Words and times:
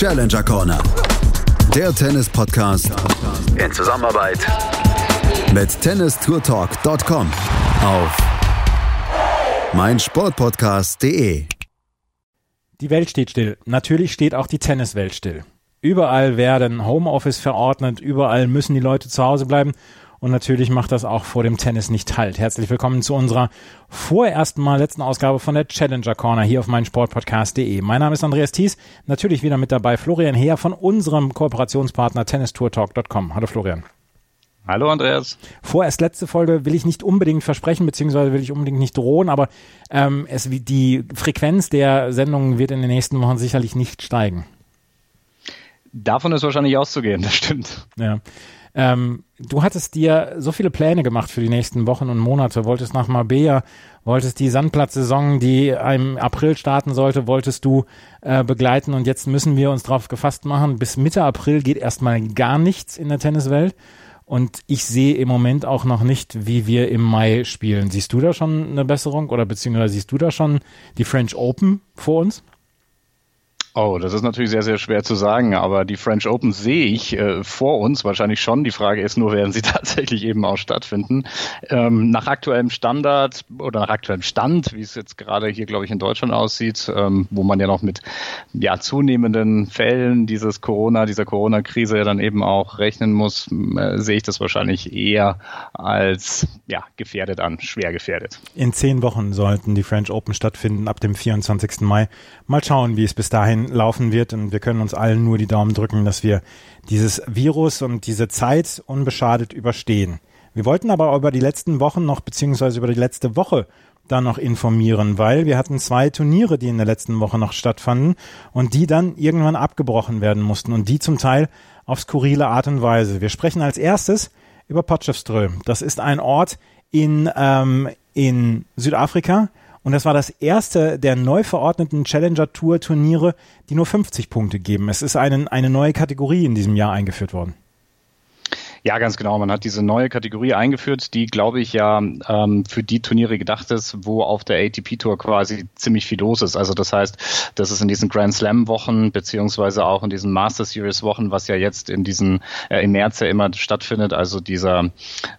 Challenger 0.00 0.42
Corner. 0.42 0.82
Der 1.74 1.94
Tennis-Podcast 1.94 2.90
in 3.62 3.70
Zusammenarbeit 3.70 4.38
mit 5.52 5.78
tennistourtalk.com 5.78 7.30
auf 7.84 8.16
meinsportpodcast.de. 9.74 11.44
Die 12.80 12.88
Welt 12.88 13.10
steht 13.10 13.28
still. 13.28 13.58
Natürlich 13.66 14.14
steht 14.14 14.34
auch 14.34 14.46
die 14.46 14.58
Tenniswelt 14.58 15.14
still. 15.14 15.44
Überall 15.82 16.38
werden 16.38 16.86
Homeoffice 16.86 17.38
verordnet, 17.38 18.00
überall 18.00 18.46
müssen 18.46 18.72
die 18.72 18.80
Leute 18.80 19.10
zu 19.10 19.22
Hause 19.22 19.44
bleiben 19.44 19.72
und 20.20 20.30
natürlich 20.30 20.70
macht 20.70 20.92
das 20.92 21.04
auch 21.04 21.24
vor 21.24 21.42
dem 21.42 21.56
Tennis 21.56 21.90
nicht 21.90 22.16
halt. 22.18 22.38
Herzlich 22.38 22.68
willkommen 22.68 23.00
zu 23.02 23.14
unserer 23.14 23.48
vorerst 23.88 24.58
mal 24.58 24.78
letzten 24.78 25.02
Ausgabe 25.02 25.38
von 25.38 25.54
der 25.54 25.66
Challenger 25.66 26.14
Corner 26.14 26.42
hier 26.42 26.60
auf 26.60 26.66
meinsportpodcast.de. 26.66 27.80
Mein 27.80 28.00
Name 28.00 28.12
ist 28.12 28.22
Andreas 28.22 28.52
Thies, 28.52 28.76
natürlich 29.06 29.42
wieder 29.42 29.56
mit 29.56 29.72
dabei 29.72 29.96
Florian 29.96 30.34
Heer 30.34 30.58
von 30.58 30.74
unserem 30.74 31.32
Kooperationspartner 31.32 32.26
tennistourtalk.com. 32.26 33.34
Hallo 33.34 33.46
Florian. 33.46 33.84
Hallo 34.66 34.90
Andreas. 34.90 35.38
Vorerst 35.62 36.02
letzte 36.02 36.26
Folge 36.26 36.66
will 36.66 36.74
ich 36.74 36.84
nicht 36.84 37.02
unbedingt 37.02 37.42
versprechen, 37.42 37.86
beziehungsweise 37.86 38.34
will 38.34 38.42
ich 38.42 38.52
unbedingt 38.52 38.78
nicht 38.78 38.96
drohen, 38.98 39.30
aber 39.30 39.48
ähm, 39.90 40.26
es, 40.28 40.48
die 40.50 41.02
Frequenz 41.14 41.70
der 41.70 42.12
Sendungen 42.12 42.58
wird 42.58 42.70
in 42.70 42.82
den 42.82 42.90
nächsten 42.90 43.20
Wochen 43.22 43.38
sicherlich 43.38 43.74
nicht 43.74 44.02
steigen. 44.02 44.44
Davon 45.92 46.32
ist 46.32 46.42
wahrscheinlich 46.42 46.76
auszugehen, 46.76 47.22
das 47.22 47.34
stimmt. 47.34 47.86
Ja. 47.96 48.20
Ähm, 48.74 49.24
du 49.38 49.62
hattest 49.62 49.94
dir 49.94 50.36
so 50.38 50.52
viele 50.52 50.70
Pläne 50.70 51.02
gemacht 51.02 51.30
für 51.30 51.40
die 51.40 51.48
nächsten 51.48 51.86
Wochen 51.86 52.08
und 52.08 52.18
Monate, 52.18 52.64
wolltest 52.64 52.94
nach 52.94 53.08
Marbella, 53.08 53.64
wolltest 54.04 54.38
die 54.38 54.48
Sandplatzsaison, 54.48 55.40
die 55.40 55.68
im 55.68 56.16
April 56.18 56.56
starten 56.56 56.94
sollte, 56.94 57.26
wolltest 57.26 57.64
du 57.64 57.84
äh, 58.20 58.44
begleiten 58.44 58.94
und 58.94 59.06
jetzt 59.06 59.26
müssen 59.26 59.56
wir 59.56 59.70
uns 59.70 59.82
darauf 59.82 60.08
gefasst 60.08 60.44
machen, 60.44 60.78
bis 60.78 60.96
Mitte 60.96 61.24
April 61.24 61.62
geht 61.62 61.78
erstmal 61.78 62.20
gar 62.20 62.58
nichts 62.58 62.96
in 62.96 63.08
der 63.08 63.18
Tenniswelt 63.18 63.74
und 64.30 64.60
ich 64.68 64.84
sehe 64.84 65.16
im 65.16 65.26
Moment 65.26 65.66
auch 65.66 65.84
noch 65.84 66.04
nicht, 66.04 66.46
wie 66.46 66.68
wir 66.68 66.88
im 66.88 67.00
Mai 67.00 67.42
spielen. 67.42 67.90
Siehst 67.90 68.12
du 68.12 68.20
da 68.20 68.32
schon 68.32 68.70
eine 68.70 68.84
Besserung 68.84 69.28
oder 69.28 69.44
beziehungsweise 69.44 69.94
siehst 69.94 70.12
du 70.12 70.18
da 70.18 70.30
schon 70.30 70.60
die 70.98 71.04
French 71.04 71.34
Open 71.34 71.80
vor 71.96 72.20
uns? 72.20 72.44
Oh, 73.72 73.98
das 74.00 74.14
ist 74.14 74.22
natürlich 74.22 74.50
sehr, 74.50 74.62
sehr 74.62 74.78
schwer 74.78 75.04
zu 75.04 75.14
sagen, 75.14 75.54
aber 75.54 75.84
die 75.84 75.96
French 75.96 76.26
Open 76.26 76.50
sehe 76.50 76.86
ich 76.86 77.16
äh, 77.16 77.44
vor 77.44 77.78
uns 77.78 78.04
wahrscheinlich 78.04 78.40
schon. 78.40 78.64
Die 78.64 78.72
Frage 78.72 79.00
ist 79.00 79.16
nur, 79.16 79.30
werden 79.32 79.52
sie 79.52 79.62
tatsächlich 79.62 80.24
eben 80.24 80.44
auch 80.44 80.56
stattfinden. 80.56 81.22
Ähm, 81.68 82.10
nach 82.10 82.26
aktuellem 82.26 82.70
Standard 82.70 83.44
oder 83.60 83.80
nach 83.80 83.88
aktuellem 83.88 84.22
Stand, 84.22 84.72
wie 84.72 84.80
es 84.80 84.96
jetzt 84.96 85.16
gerade 85.16 85.48
hier, 85.48 85.66
glaube 85.66 85.84
ich, 85.84 85.92
in 85.92 86.00
Deutschland 86.00 86.32
aussieht, 86.32 86.90
ähm, 86.94 87.28
wo 87.30 87.44
man 87.44 87.60
ja 87.60 87.68
noch 87.68 87.82
mit 87.82 88.02
ja, 88.52 88.80
zunehmenden 88.80 89.68
Fällen 89.68 90.26
dieses 90.26 90.60
Corona, 90.60 91.06
dieser 91.06 91.24
Corona-Krise 91.24 91.98
ja 91.98 92.04
dann 92.04 92.18
eben 92.18 92.42
auch 92.42 92.78
rechnen 92.78 93.12
muss, 93.12 93.48
äh, 93.52 93.98
sehe 93.98 94.16
ich 94.16 94.24
das 94.24 94.40
wahrscheinlich 94.40 94.92
eher 94.92 95.38
als 95.74 96.48
ja, 96.66 96.82
gefährdet 96.96 97.38
an, 97.38 97.60
schwer 97.60 97.92
gefährdet. 97.92 98.40
In 98.56 98.72
zehn 98.72 99.00
Wochen 99.02 99.32
sollten 99.32 99.76
die 99.76 99.84
French 99.84 100.10
Open 100.10 100.34
stattfinden, 100.34 100.88
ab 100.88 100.98
dem 100.98 101.14
24. 101.14 101.82
Mai. 101.82 102.08
Mal 102.48 102.64
schauen, 102.64 102.96
wie 102.96 103.04
es 103.04 103.14
bis 103.14 103.28
dahin 103.28 103.59
laufen 103.68 104.12
wird. 104.12 104.32
Und 104.32 104.52
wir 104.52 104.60
können 104.60 104.80
uns 104.80 104.94
allen 104.94 105.24
nur 105.24 105.38
die 105.38 105.46
Daumen 105.46 105.74
drücken, 105.74 106.04
dass 106.04 106.22
wir 106.22 106.42
dieses 106.88 107.22
Virus 107.26 107.82
und 107.82 108.06
diese 108.06 108.28
Zeit 108.28 108.82
unbeschadet 108.86 109.52
überstehen. 109.52 110.20
Wir 110.54 110.64
wollten 110.64 110.90
aber 110.90 111.14
über 111.14 111.30
die 111.30 111.40
letzten 111.40 111.80
Wochen 111.80 112.04
noch, 112.04 112.20
beziehungsweise 112.20 112.78
über 112.78 112.88
die 112.88 112.98
letzte 112.98 113.36
Woche 113.36 113.66
dann 114.08 114.24
noch 114.24 114.38
informieren, 114.38 115.18
weil 115.18 115.46
wir 115.46 115.56
hatten 115.56 115.78
zwei 115.78 116.10
Turniere, 116.10 116.58
die 116.58 116.68
in 116.68 116.78
der 116.78 116.86
letzten 116.86 117.20
Woche 117.20 117.38
noch 117.38 117.52
stattfanden 117.52 118.16
und 118.52 118.74
die 118.74 118.86
dann 118.86 119.14
irgendwann 119.16 119.56
abgebrochen 119.56 120.20
werden 120.20 120.42
mussten 120.42 120.72
und 120.72 120.88
die 120.88 120.98
zum 120.98 121.18
Teil 121.18 121.48
auf 121.86 122.00
skurrile 122.00 122.48
Art 122.48 122.66
und 122.66 122.82
Weise. 122.82 123.20
Wir 123.20 123.28
sprechen 123.28 123.62
als 123.62 123.78
erstes 123.78 124.30
über 124.68 124.82
Potchefström. 124.82 125.60
Das 125.64 125.82
ist 125.82 126.00
ein 126.00 126.20
Ort 126.20 126.58
in, 126.90 127.30
ähm, 127.36 127.88
in 128.14 128.64
Südafrika, 128.76 129.48
und 129.82 129.92
das 129.92 130.04
war 130.04 130.14
das 130.14 130.30
erste 130.30 130.98
der 130.98 131.16
neu 131.16 131.42
verordneten 131.42 132.04
Challenger 132.04 132.52
Tour 132.52 132.80
Turniere, 132.80 133.34
die 133.68 133.74
nur 133.74 133.86
50 133.86 134.28
Punkte 134.28 134.58
geben. 134.58 134.88
Es 134.88 135.02
ist 135.02 135.16
eine, 135.16 135.50
eine 135.50 135.70
neue 135.70 135.92
Kategorie 135.92 136.44
in 136.44 136.54
diesem 136.54 136.76
Jahr 136.76 136.92
eingeführt 136.92 137.32
worden. 137.32 137.54
Ja, 138.82 138.98
ganz 138.98 139.16
genau. 139.16 139.38
Man 139.38 139.50
hat 139.50 139.64
diese 139.64 139.82
neue 139.82 140.08
Kategorie 140.08 140.54
eingeführt, 140.54 141.12
die, 141.12 141.26
glaube 141.26 141.60
ich, 141.60 141.72
ja 141.74 141.98
ähm, 141.98 142.64
für 142.66 142.82
die 142.82 143.00
Turniere 143.00 143.38
gedacht 143.38 143.70
ist, 143.70 143.96
wo 144.06 144.22
auf 144.22 144.42
der 144.44 144.64
ATP 144.64 144.96
Tour 144.96 145.18
quasi 145.18 145.66
ziemlich 145.74 146.06
viel 146.06 146.18
los 146.18 146.40
ist. 146.40 146.56
Also 146.56 146.72
das 146.72 146.92
heißt, 146.92 147.52
das 147.56 147.70
ist 147.70 147.82
in 147.82 147.88
diesen 147.88 148.08
Grand 148.08 148.32
Slam 148.32 148.68
Wochen 148.68 149.12
beziehungsweise 149.12 149.84
auch 149.84 150.02
in 150.02 150.10
diesen 150.10 150.32
Master 150.32 150.64
Series 150.64 151.02
Wochen, 151.02 151.30
was 151.30 151.46
ja 151.48 151.56
jetzt 151.56 151.90
in 151.90 152.04
diesen 152.04 152.40
äh, 152.70 152.82
im 152.82 152.92
März 152.92 153.20
ja 153.20 153.26
immer 153.26 153.52
stattfindet. 153.52 154.14
Also 154.14 154.40
dieser 154.40 154.90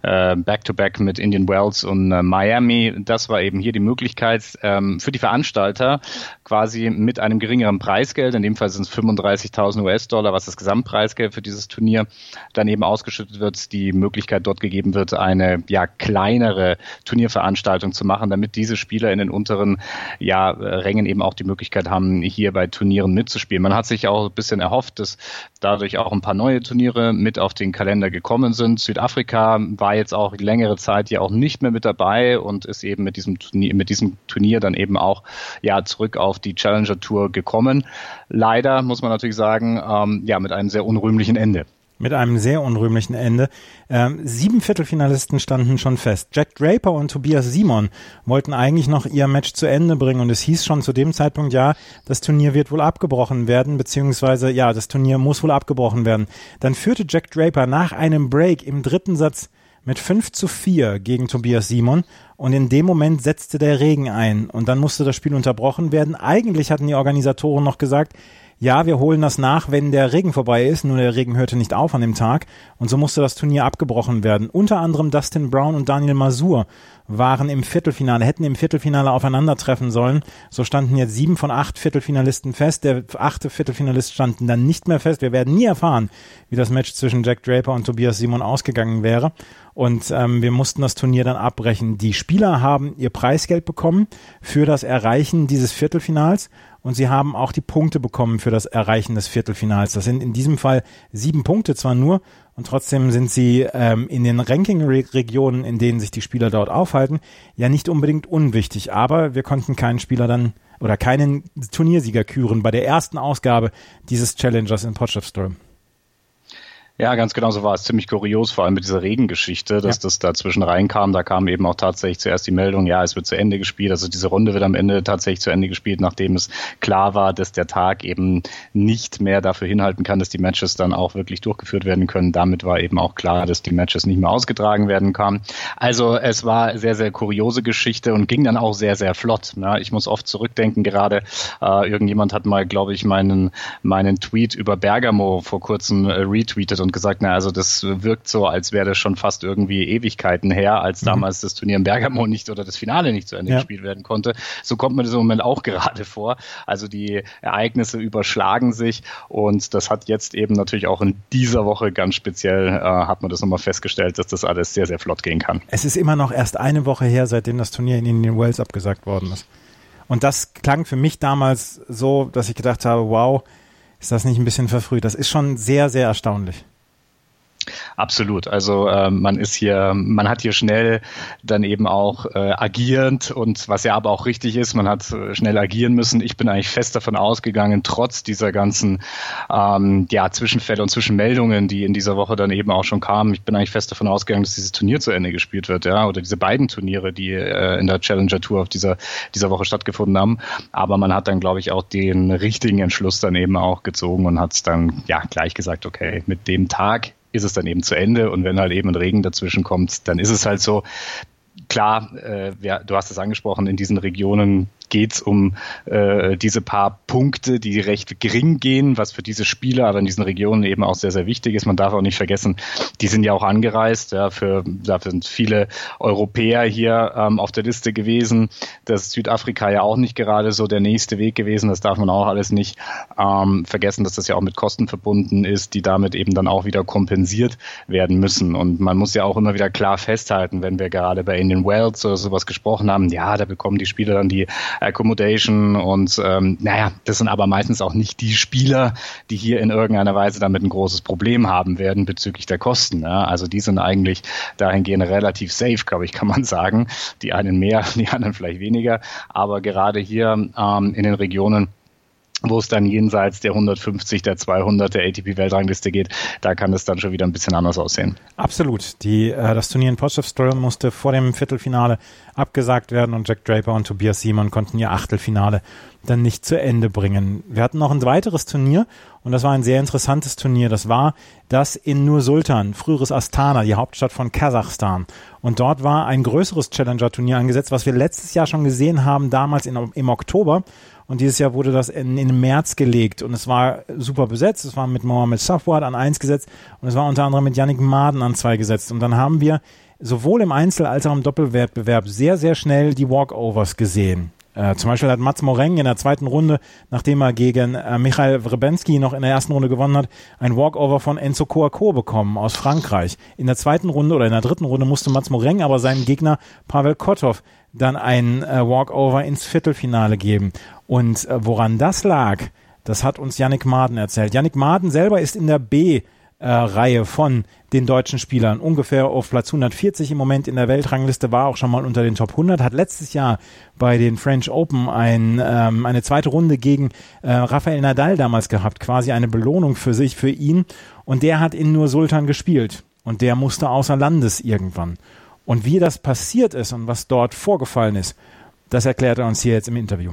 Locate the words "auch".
21.22-21.34, 24.08-24.26, 25.98-26.12, 30.14-30.36, 31.20-31.30, 34.96-35.22, 97.34-97.52, 121.66-121.74, 130.92-131.16, 133.00-133.16, 138.56-138.74, 155.42-155.62, 160.86-161.00, 181.86-182.26, 184.10-184.26, 192.70-192.84, 201.72-201.82, 203.56-203.82, 220.84-220.94, 221.94-222.02, 223.32-223.42, 229.80-229.96, 232.10-232.26, 234.36-234.42, 236.48-236.66, 239.24-239.38, 247.80-247.94, 301.06-301.12, 331.46-331.56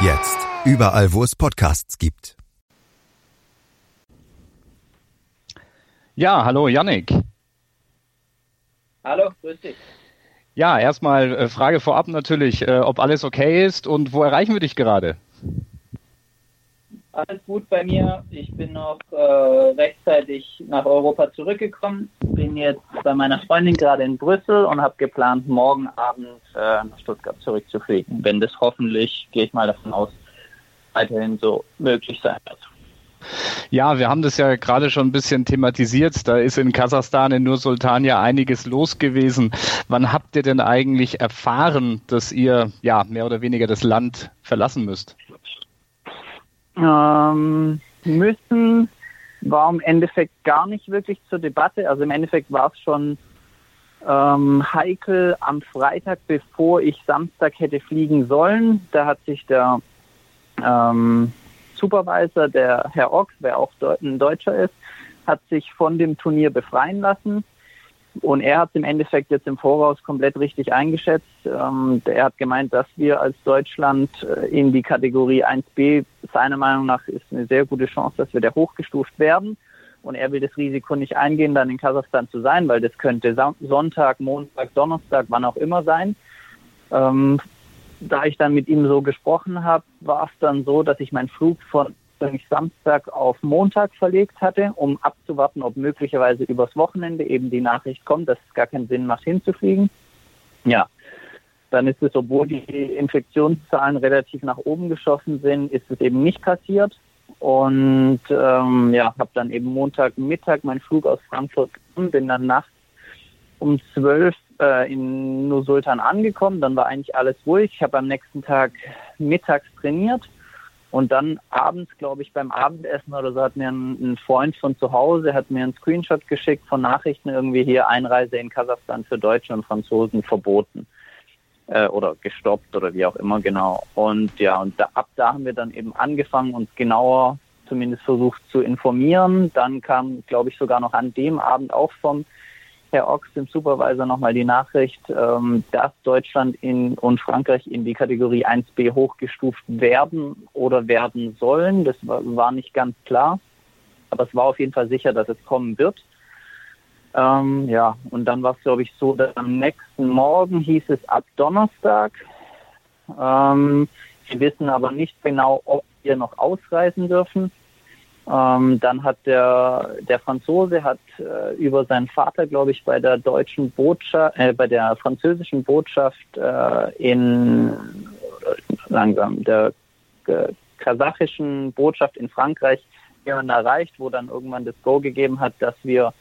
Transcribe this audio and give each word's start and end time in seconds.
Jetzt. 0.00 0.38
Überall, 0.64 1.12
wo 1.12 1.22
es 1.22 1.36
Podcasts 1.36 1.98
gibt. 1.98 2.36
Ja, 6.16 6.44
hallo 6.44 6.68
Yannick. 6.68 7.12
Hallo, 9.04 9.30
grüß 9.42 9.60
dich. 9.60 9.76
Ja, 10.54 10.78
erstmal 10.78 11.34
äh, 11.34 11.48
Frage 11.48 11.80
vorab 11.80 12.08
natürlich, 12.08 12.66
äh, 12.66 12.78
ob 12.80 12.98
alles 12.98 13.24
okay 13.24 13.64
ist 13.64 13.86
und 13.86 14.12
wo 14.12 14.22
erreichen 14.22 14.52
wir 14.52 14.60
dich 14.60 14.76
gerade? 14.76 15.16
Alles 17.14 17.40
gut 17.46 17.68
bei 17.70 17.84
mir. 17.84 18.24
Ich 18.30 18.52
bin 18.56 18.72
noch 18.72 18.98
äh, 19.12 19.16
rechtzeitig 19.16 20.64
nach 20.66 20.84
Europa 20.84 21.32
zurückgekommen. 21.32 22.10
Bin 22.20 22.56
jetzt 22.56 22.80
bei 23.04 23.14
meiner 23.14 23.38
Freundin 23.40 23.76
gerade 23.76 24.02
in 24.02 24.18
Brüssel 24.18 24.64
und 24.64 24.80
habe 24.80 24.94
geplant, 24.98 25.46
morgen 25.46 25.86
Abend 25.94 26.40
äh, 26.56 26.58
nach 26.58 26.98
Stuttgart 26.98 27.36
zurückzufliegen. 27.40 28.24
Wenn 28.24 28.40
das 28.40 28.50
hoffentlich, 28.60 29.28
gehe 29.30 29.44
ich 29.44 29.52
mal 29.52 29.68
davon 29.68 29.92
aus, 29.92 30.08
weiterhin 30.92 31.38
so 31.38 31.64
möglich 31.78 32.18
sein 32.20 32.38
wird. 32.46 32.58
Ja, 33.70 33.98
wir 33.98 34.08
haben 34.08 34.22
das 34.22 34.36
ja 34.36 34.56
gerade 34.56 34.90
schon 34.90 35.08
ein 35.08 35.12
bisschen 35.12 35.44
thematisiert. 35.44 36.26
Da 36.26 36.38
ist 36.38 36.58
in 36.58 36.72
Kasachstan 36.72 37.32
in 37.32 37.44
Nur 37.44 37.58
Sultan 37.58 38.04
ja 38.04 38.20
einiges 38.20 38.66
los 38.66 38.98
gewesen. 38.98 39.52
Wann 39.88 40.12
habt 40.12 40.34
ihr 40.36 40.42
denn 40.42 40.60
eigentlich 40.60 41.20
erfahren, 41.20 42.02
dass 42.08 42.32
ihr 42.32 42.72
ja 42.82 43.04
mehr 43.04 43.24
oder 43.24 43.40
weniger 43.40 43.66
das 43.66 43.82
Land 43.82 44.30
verlassen 44.42 44.84
müsst? 44.84 45.16
Ähm, 46.76 47.80
müssen 48.04 48.88
war 49.40 49.70
im 49.70 49.80
Endeffekt 49.80 50.32
gar 50.44 50.66
nicht 50.66 50.90
wirklich 50.90 51.20
zur 51.28 51.38
Debatte. 51.38 51.88
Also 51.88 52.02
im 52.02 52.10
Endeffekt 52.10 52.50
war 52.50 52.72
es 52.72 52.78
schon 52.80 53.18
ähm, 54.06 54.64
heikel 54.72 55.36
am 55.40 55.62
Freitag, 55.62 56.20
bevor 56.26 56.80
ich 56.80 57.02
Samstag 57.06 57.58
hätte 57.58 57.80
fliegen 57.80 58.26
sollen. 58.26 58.86
Da 58.92 59.06
hat 59.06 59.18
sich 59.26 59.44
der 59.46 59.80
ähm, 60.64 61.32
Supervisor, 61.74 62.48
der 62.48 62.90
Herr 62.92 63.12
Ochs, 63.12 63.34
wer 63.40 63.58
auch 63.58 63.70
ein 64.02 64.18
Deutscher 64.18 64.56
ist, 64.56 64.74
hat 65.26 65.40
sich 65.50 65.72
von 65.74 65.98
dem 65.98 66.16
Turnier 66.16 66.50
befreien 66.50 67.00
lassen. 67.00 67.44
Und 68.20 68.40
er 68.40 68.58
hat 68.58 68.70
es 68.70 68.76
im 68.76 68.84
Endeffekt 68.84 69.30
jetzt 69.30 69.46
im 69.46 69.58
Voraus 69.58 70.02
komplett 70.02 70.38
richtig 70.38 70.72
eingeschätzt. 70.72 71.26
Ähm, 71.44 72.00
er 72.04 72.24
hat 72.24 72.38
gemeint, 72.38 72.72
dass 72.72 72.86
wir 72.96 73.20
als 73.20 73.36
Deutschland 73.44 74.10
äh, 74.22 74.46
in 74.46 74.72
die 74.72 74.82
Kategorie 74.82 75.44
1b, 75.44 76.04
seiner 76.32 76.56
Meinung 76.56 76.86
nach 76.86 77.06
ist 77.08 77.24
eine 77.32 77.46
sehr 77.46 77.64
gute 77.66 77.86
Chance, 77.86 78.16
dass 78.16 78.32
wir 78.32 78.40
da 78.40 78.54
hochgestuft 78.54 79.18
werden. 79.18 79.56
Und 80.02 80.14
er 80.14 80.30
will 80.30 80.40
das 80.40 80.56
Risiko 80.56 80.96
nicht 80.96 81.16
eingehen, 81.16 81.54
dann 81.54 81.70
in 81.70 81.78
Kasachstan 81.78 82.28
zu 82.28 82.40
sein, 82.40 82.68
weil 82.68 82.80
das 82.80 82.96
könnte 82.98 83.34
Sonntag, 83.60 84.20
Montag, 84.20 84.74
Donnerstag, 84.74 85.26
wann 85.28 85.44
auch 85.44 85.56
immer 85.56 85.82
sein. 85.82 86.14
Ähm, 86.90 87.40
da 88.00 88.24
ich 88.24 88.36
dann 88.36 88.54
mit 88.54 88.68
ihm 88.68 88.86
so 88.86 89.00
gesprochen 89.02 89.64
habe, 89.64 89.84
war 90.00 90.24
es 90.24 90.38
dann 90.40 90.64
so, 90.64 90.82
dass 90.82 91.00
ich 91.00 91.12
meinen 91.12 91.28
Flug 91.28 91.58
von 91.62 91.94
Samstag 92.48 93.08
auf 93.08 93.42
Montag 93.42 93.94
verlegt 93.94 94.40
hatte, 94.40 94.72
um 94.76 94.98
abzuwarten, 95.02 95.62
ob 95.62 95.76
möglicherweise 95.76 96.44
übers 96.44 96.74
Wochenende 96.76 97.24
eben 97.24 97.50
die 97.50 97.60
Nachricht 97.60 98.04
kommt, 98.04 98.28
dass 98.28 98.38
es 98.48 98.54
gar 98.54 98.66
keinen 98.66 98.88
Sinn 98.88 99.06
macht, 99.06 99.24
hinzufliegen. 99.24 99.90
Ja, 100.64 100.88
dann 101.70 101.86
ist 101.88 102.02
es, 102.02 102.14
obwohl 102.14 102.46
die 102.46 102.58
Infektionszahlen 102.58 103.96
relativ 103.96 104.42
nach 104.42 104.58
oben 104.58 104.88
geschossen 104.88 105.40
sind, 105.40 105.72
ist 105.72 105.90
es 105.90 106.00
eben 106.00 106.22
nicht 106.22 106.40
passiert. 106.40 106.98
Und 107.40 108.20
ähm, 108.30 108.94
ja, 108.94 109.14
habe 109.18 109.30
dann 109.34 109.50
eben 109.50 109.66
Montagmittag 109.66 110.60
meinen 110.62 110.80
Flug 110.80 111.06
aus 111.06 111.18
Frankfurt 111.28 111.70
genommen, 111.74 112.10
bin 112.10 112.28
dann 112.28 112.46
nachts 112.46 112.70
um 113.58 113.80
zwölf 113.92 114.34
äh, 114.60 114.92
in 114.92 115.48
Nur 115.48 115.64
Sultan 115.64 116.00
angekommen. 116.00 116.60
Dann 116.60 116.76
war 116.76 116.86
eigentlich 116.86 117.14
alles 117.14 117.36
ruhig. 117.46 117.72
Ich 117.74 117.82
habe 117.82 117.98
am 117.98 118.08
nächsten 118.08 118.42
Tag 118.42 118.72
mittags 119.18 119.66
trainiert 119.80 120.28
und 120.94 121.10
dann 121.10 121.40
abends, 121.50 121.90
glaube 121.98 122.22
ich, 122.22 122.32
beim 122.32 122.52
Abendessen 122.52 123.14
oder 123.14 123.32
so 123.32 123.40
hat 123.42 123.56
mir 123.56 123.68
ein, 123.68 124.12
ein, 124.12 124.16
Freund 124.16 124.54
von 124.54 124.78
zu 124.78 124.92
Hause, 124.92 125.34
hat 125.34 125.50
mir 125.50 125.64
einen 125.64 125.74
Screenshot 125.74 126.24
geschickt 126.28 126.64
von 126.68 126.82
Nachrichten 126.82 127.30
irgendwie 127.30 127.64
hier 127.64 127.88
Einreise 127.88 128.36
in 128.36 128.48
Kasachstan 128.48 129.02
für 129.02 129.18
Deutsche 129.18 129.52
und 129.52 129.66
Franzosen 129.66 130.22
verboten 130.22 130.86
äh, 131.66 131.88
oder 131.88 132.14
gestoppt 132.20 132.76
oder 132.76 132.94
wie 132.94 133.04
auch 133.06 133.16
immer 133.16 133.40
genau. 133.40 133.82
Und 133.96 134.38
ja, 134.38 134.62
und 134.62 134.78
da, 134.78 134.88
ab 134.94 135.08
da 135.16 135.32
haben 135.32 135.44
wir 135.44 135.52
dann 135.52 135.72
eben 135.72 135.92
angefangen, 135.96 136.54
uns 136.54 136.72
genauer 136.76 137.38
zumindest 137.66 138.04
versucht 138.04 138.40
zu 138.52 138.60
informieren. 138.60 139.50
Dann 139.52 139.80
kam, 139.80 140.22
glaube 140.28 140.50
ich, 140.50 140.58
sogar 140.58 140.78
noch 140.78 140.92
an 140.92 141.12
dem 141.12 141.40
Abend 141.40 141.72
auch 141.72 141.90
vom 142.00 142.24
Herr 142.94 143.08
Ochs, 143.08 143.28
dem 143.34 143.48
Supervisor, 143.48 144.06
nochmal 144.06 144.34
die 144.34 144.44
Nachricht, 144.44 145.00
ähm, 145.10 145.64
dass 145.72 145.90
Deutschland 146.04 146.54
in, 146.62 146.94
und 146.94 147.20
Frankreich 147.20 147.66
in 147.66 147.84
die 147.84 147.92
Kategorie 147.92 148.46
1b 148.46 148.94
hochgestuft 148.94 149.64
werden 149.66 150.46
oder 150.52 150.86
werden 150.86 151.36
sollen. 151.40 151.84
Das 151.84 151.96
war, 152.02 152.52
nicht 152.52 152.72
ganz 152.72 152.94
klar, 153.04 153.40
aber 154.10 154.24
es 154.24 154.34
war 154.34 154.44
auf 154.44 154.60
jeden 154.60 154.72
Fall 154.72 154.86
sicher, 154.86 155.12
dass 155.12 155.28
es 155.28 155.44
kommen 155.44 155.76
wird. 155.76 156.04
Ähm, 157.14 157.68
ja, 157.68 157.96
und 158.10 158.26
dann 158.26 158.44
war 158.44 158.52
es, 158.52 158.62
glaube 158.62 158.82
ich, 158.82 158.92
so, 158.96 159.14
dass 159.14 159.36
am 159.36 159.58
nächsten 159.58 160.06
Morgen 160.06 160.60
hieß 160.60 160.84
es 160.86 161.08
ab 161.08 161.24
Donnerstag. 161.34 162.12
Ähm, 163.20 163.88
wir 164.28 164.40
wissen 164.40 164.68
aber 164.68 164.92
nicht 164.92 165.20
genau, 165.20 165.62
ob 165.64 165.82
wir 166.04 166.14
noch 166.14 166.38
ausreisen 166.38 167.08
dürfen. 167.08 167.50
Ähm, 168.26 168.80
dann 168.80 169.02
hat 169.02 169.18
der, 169.26 169.96
der 170.08 170.18
Franzose 170.18 170.82
hat 170.82 170.98
äh, 171.18 171.54
über 171.56 171.84
seinen 171.84 172.08
Vater, 172.08 172.46
glaube 172.46 172.70
ich, 172.70 172.82
bei 172.82 172.98
der 172.98 173.18
deutschen 173.18 173.70
Botschaft, 173.70 174.38
äh, 174.38 174.52
bei 174.54 174.66
der 174.66 174.96
französischen 174.96 175.62
Botschaft 175.62 176.36
äh, 176.36 176.92
in 176.96 177.76
langsam 178.88 179.44
der 179.44 179.72
äh, 180.26 180.48
kasachischen 180.78 181.72
Botschaft 181.72 182.16
in 182.16 182.28
Frankreich 182.28 182.82
jemanden 183.26 183.50
erreicht, 183.50 183.94
wo 183.98 184.08
dann 184.08 184.28
irgendwann 184.28 184.64
das 184.64 184.74
Go 184.82 185.00
gegeben 185.00 185.40
hat, 185.40 185.54
dass 185.58 185.74
wir 185.82 186.12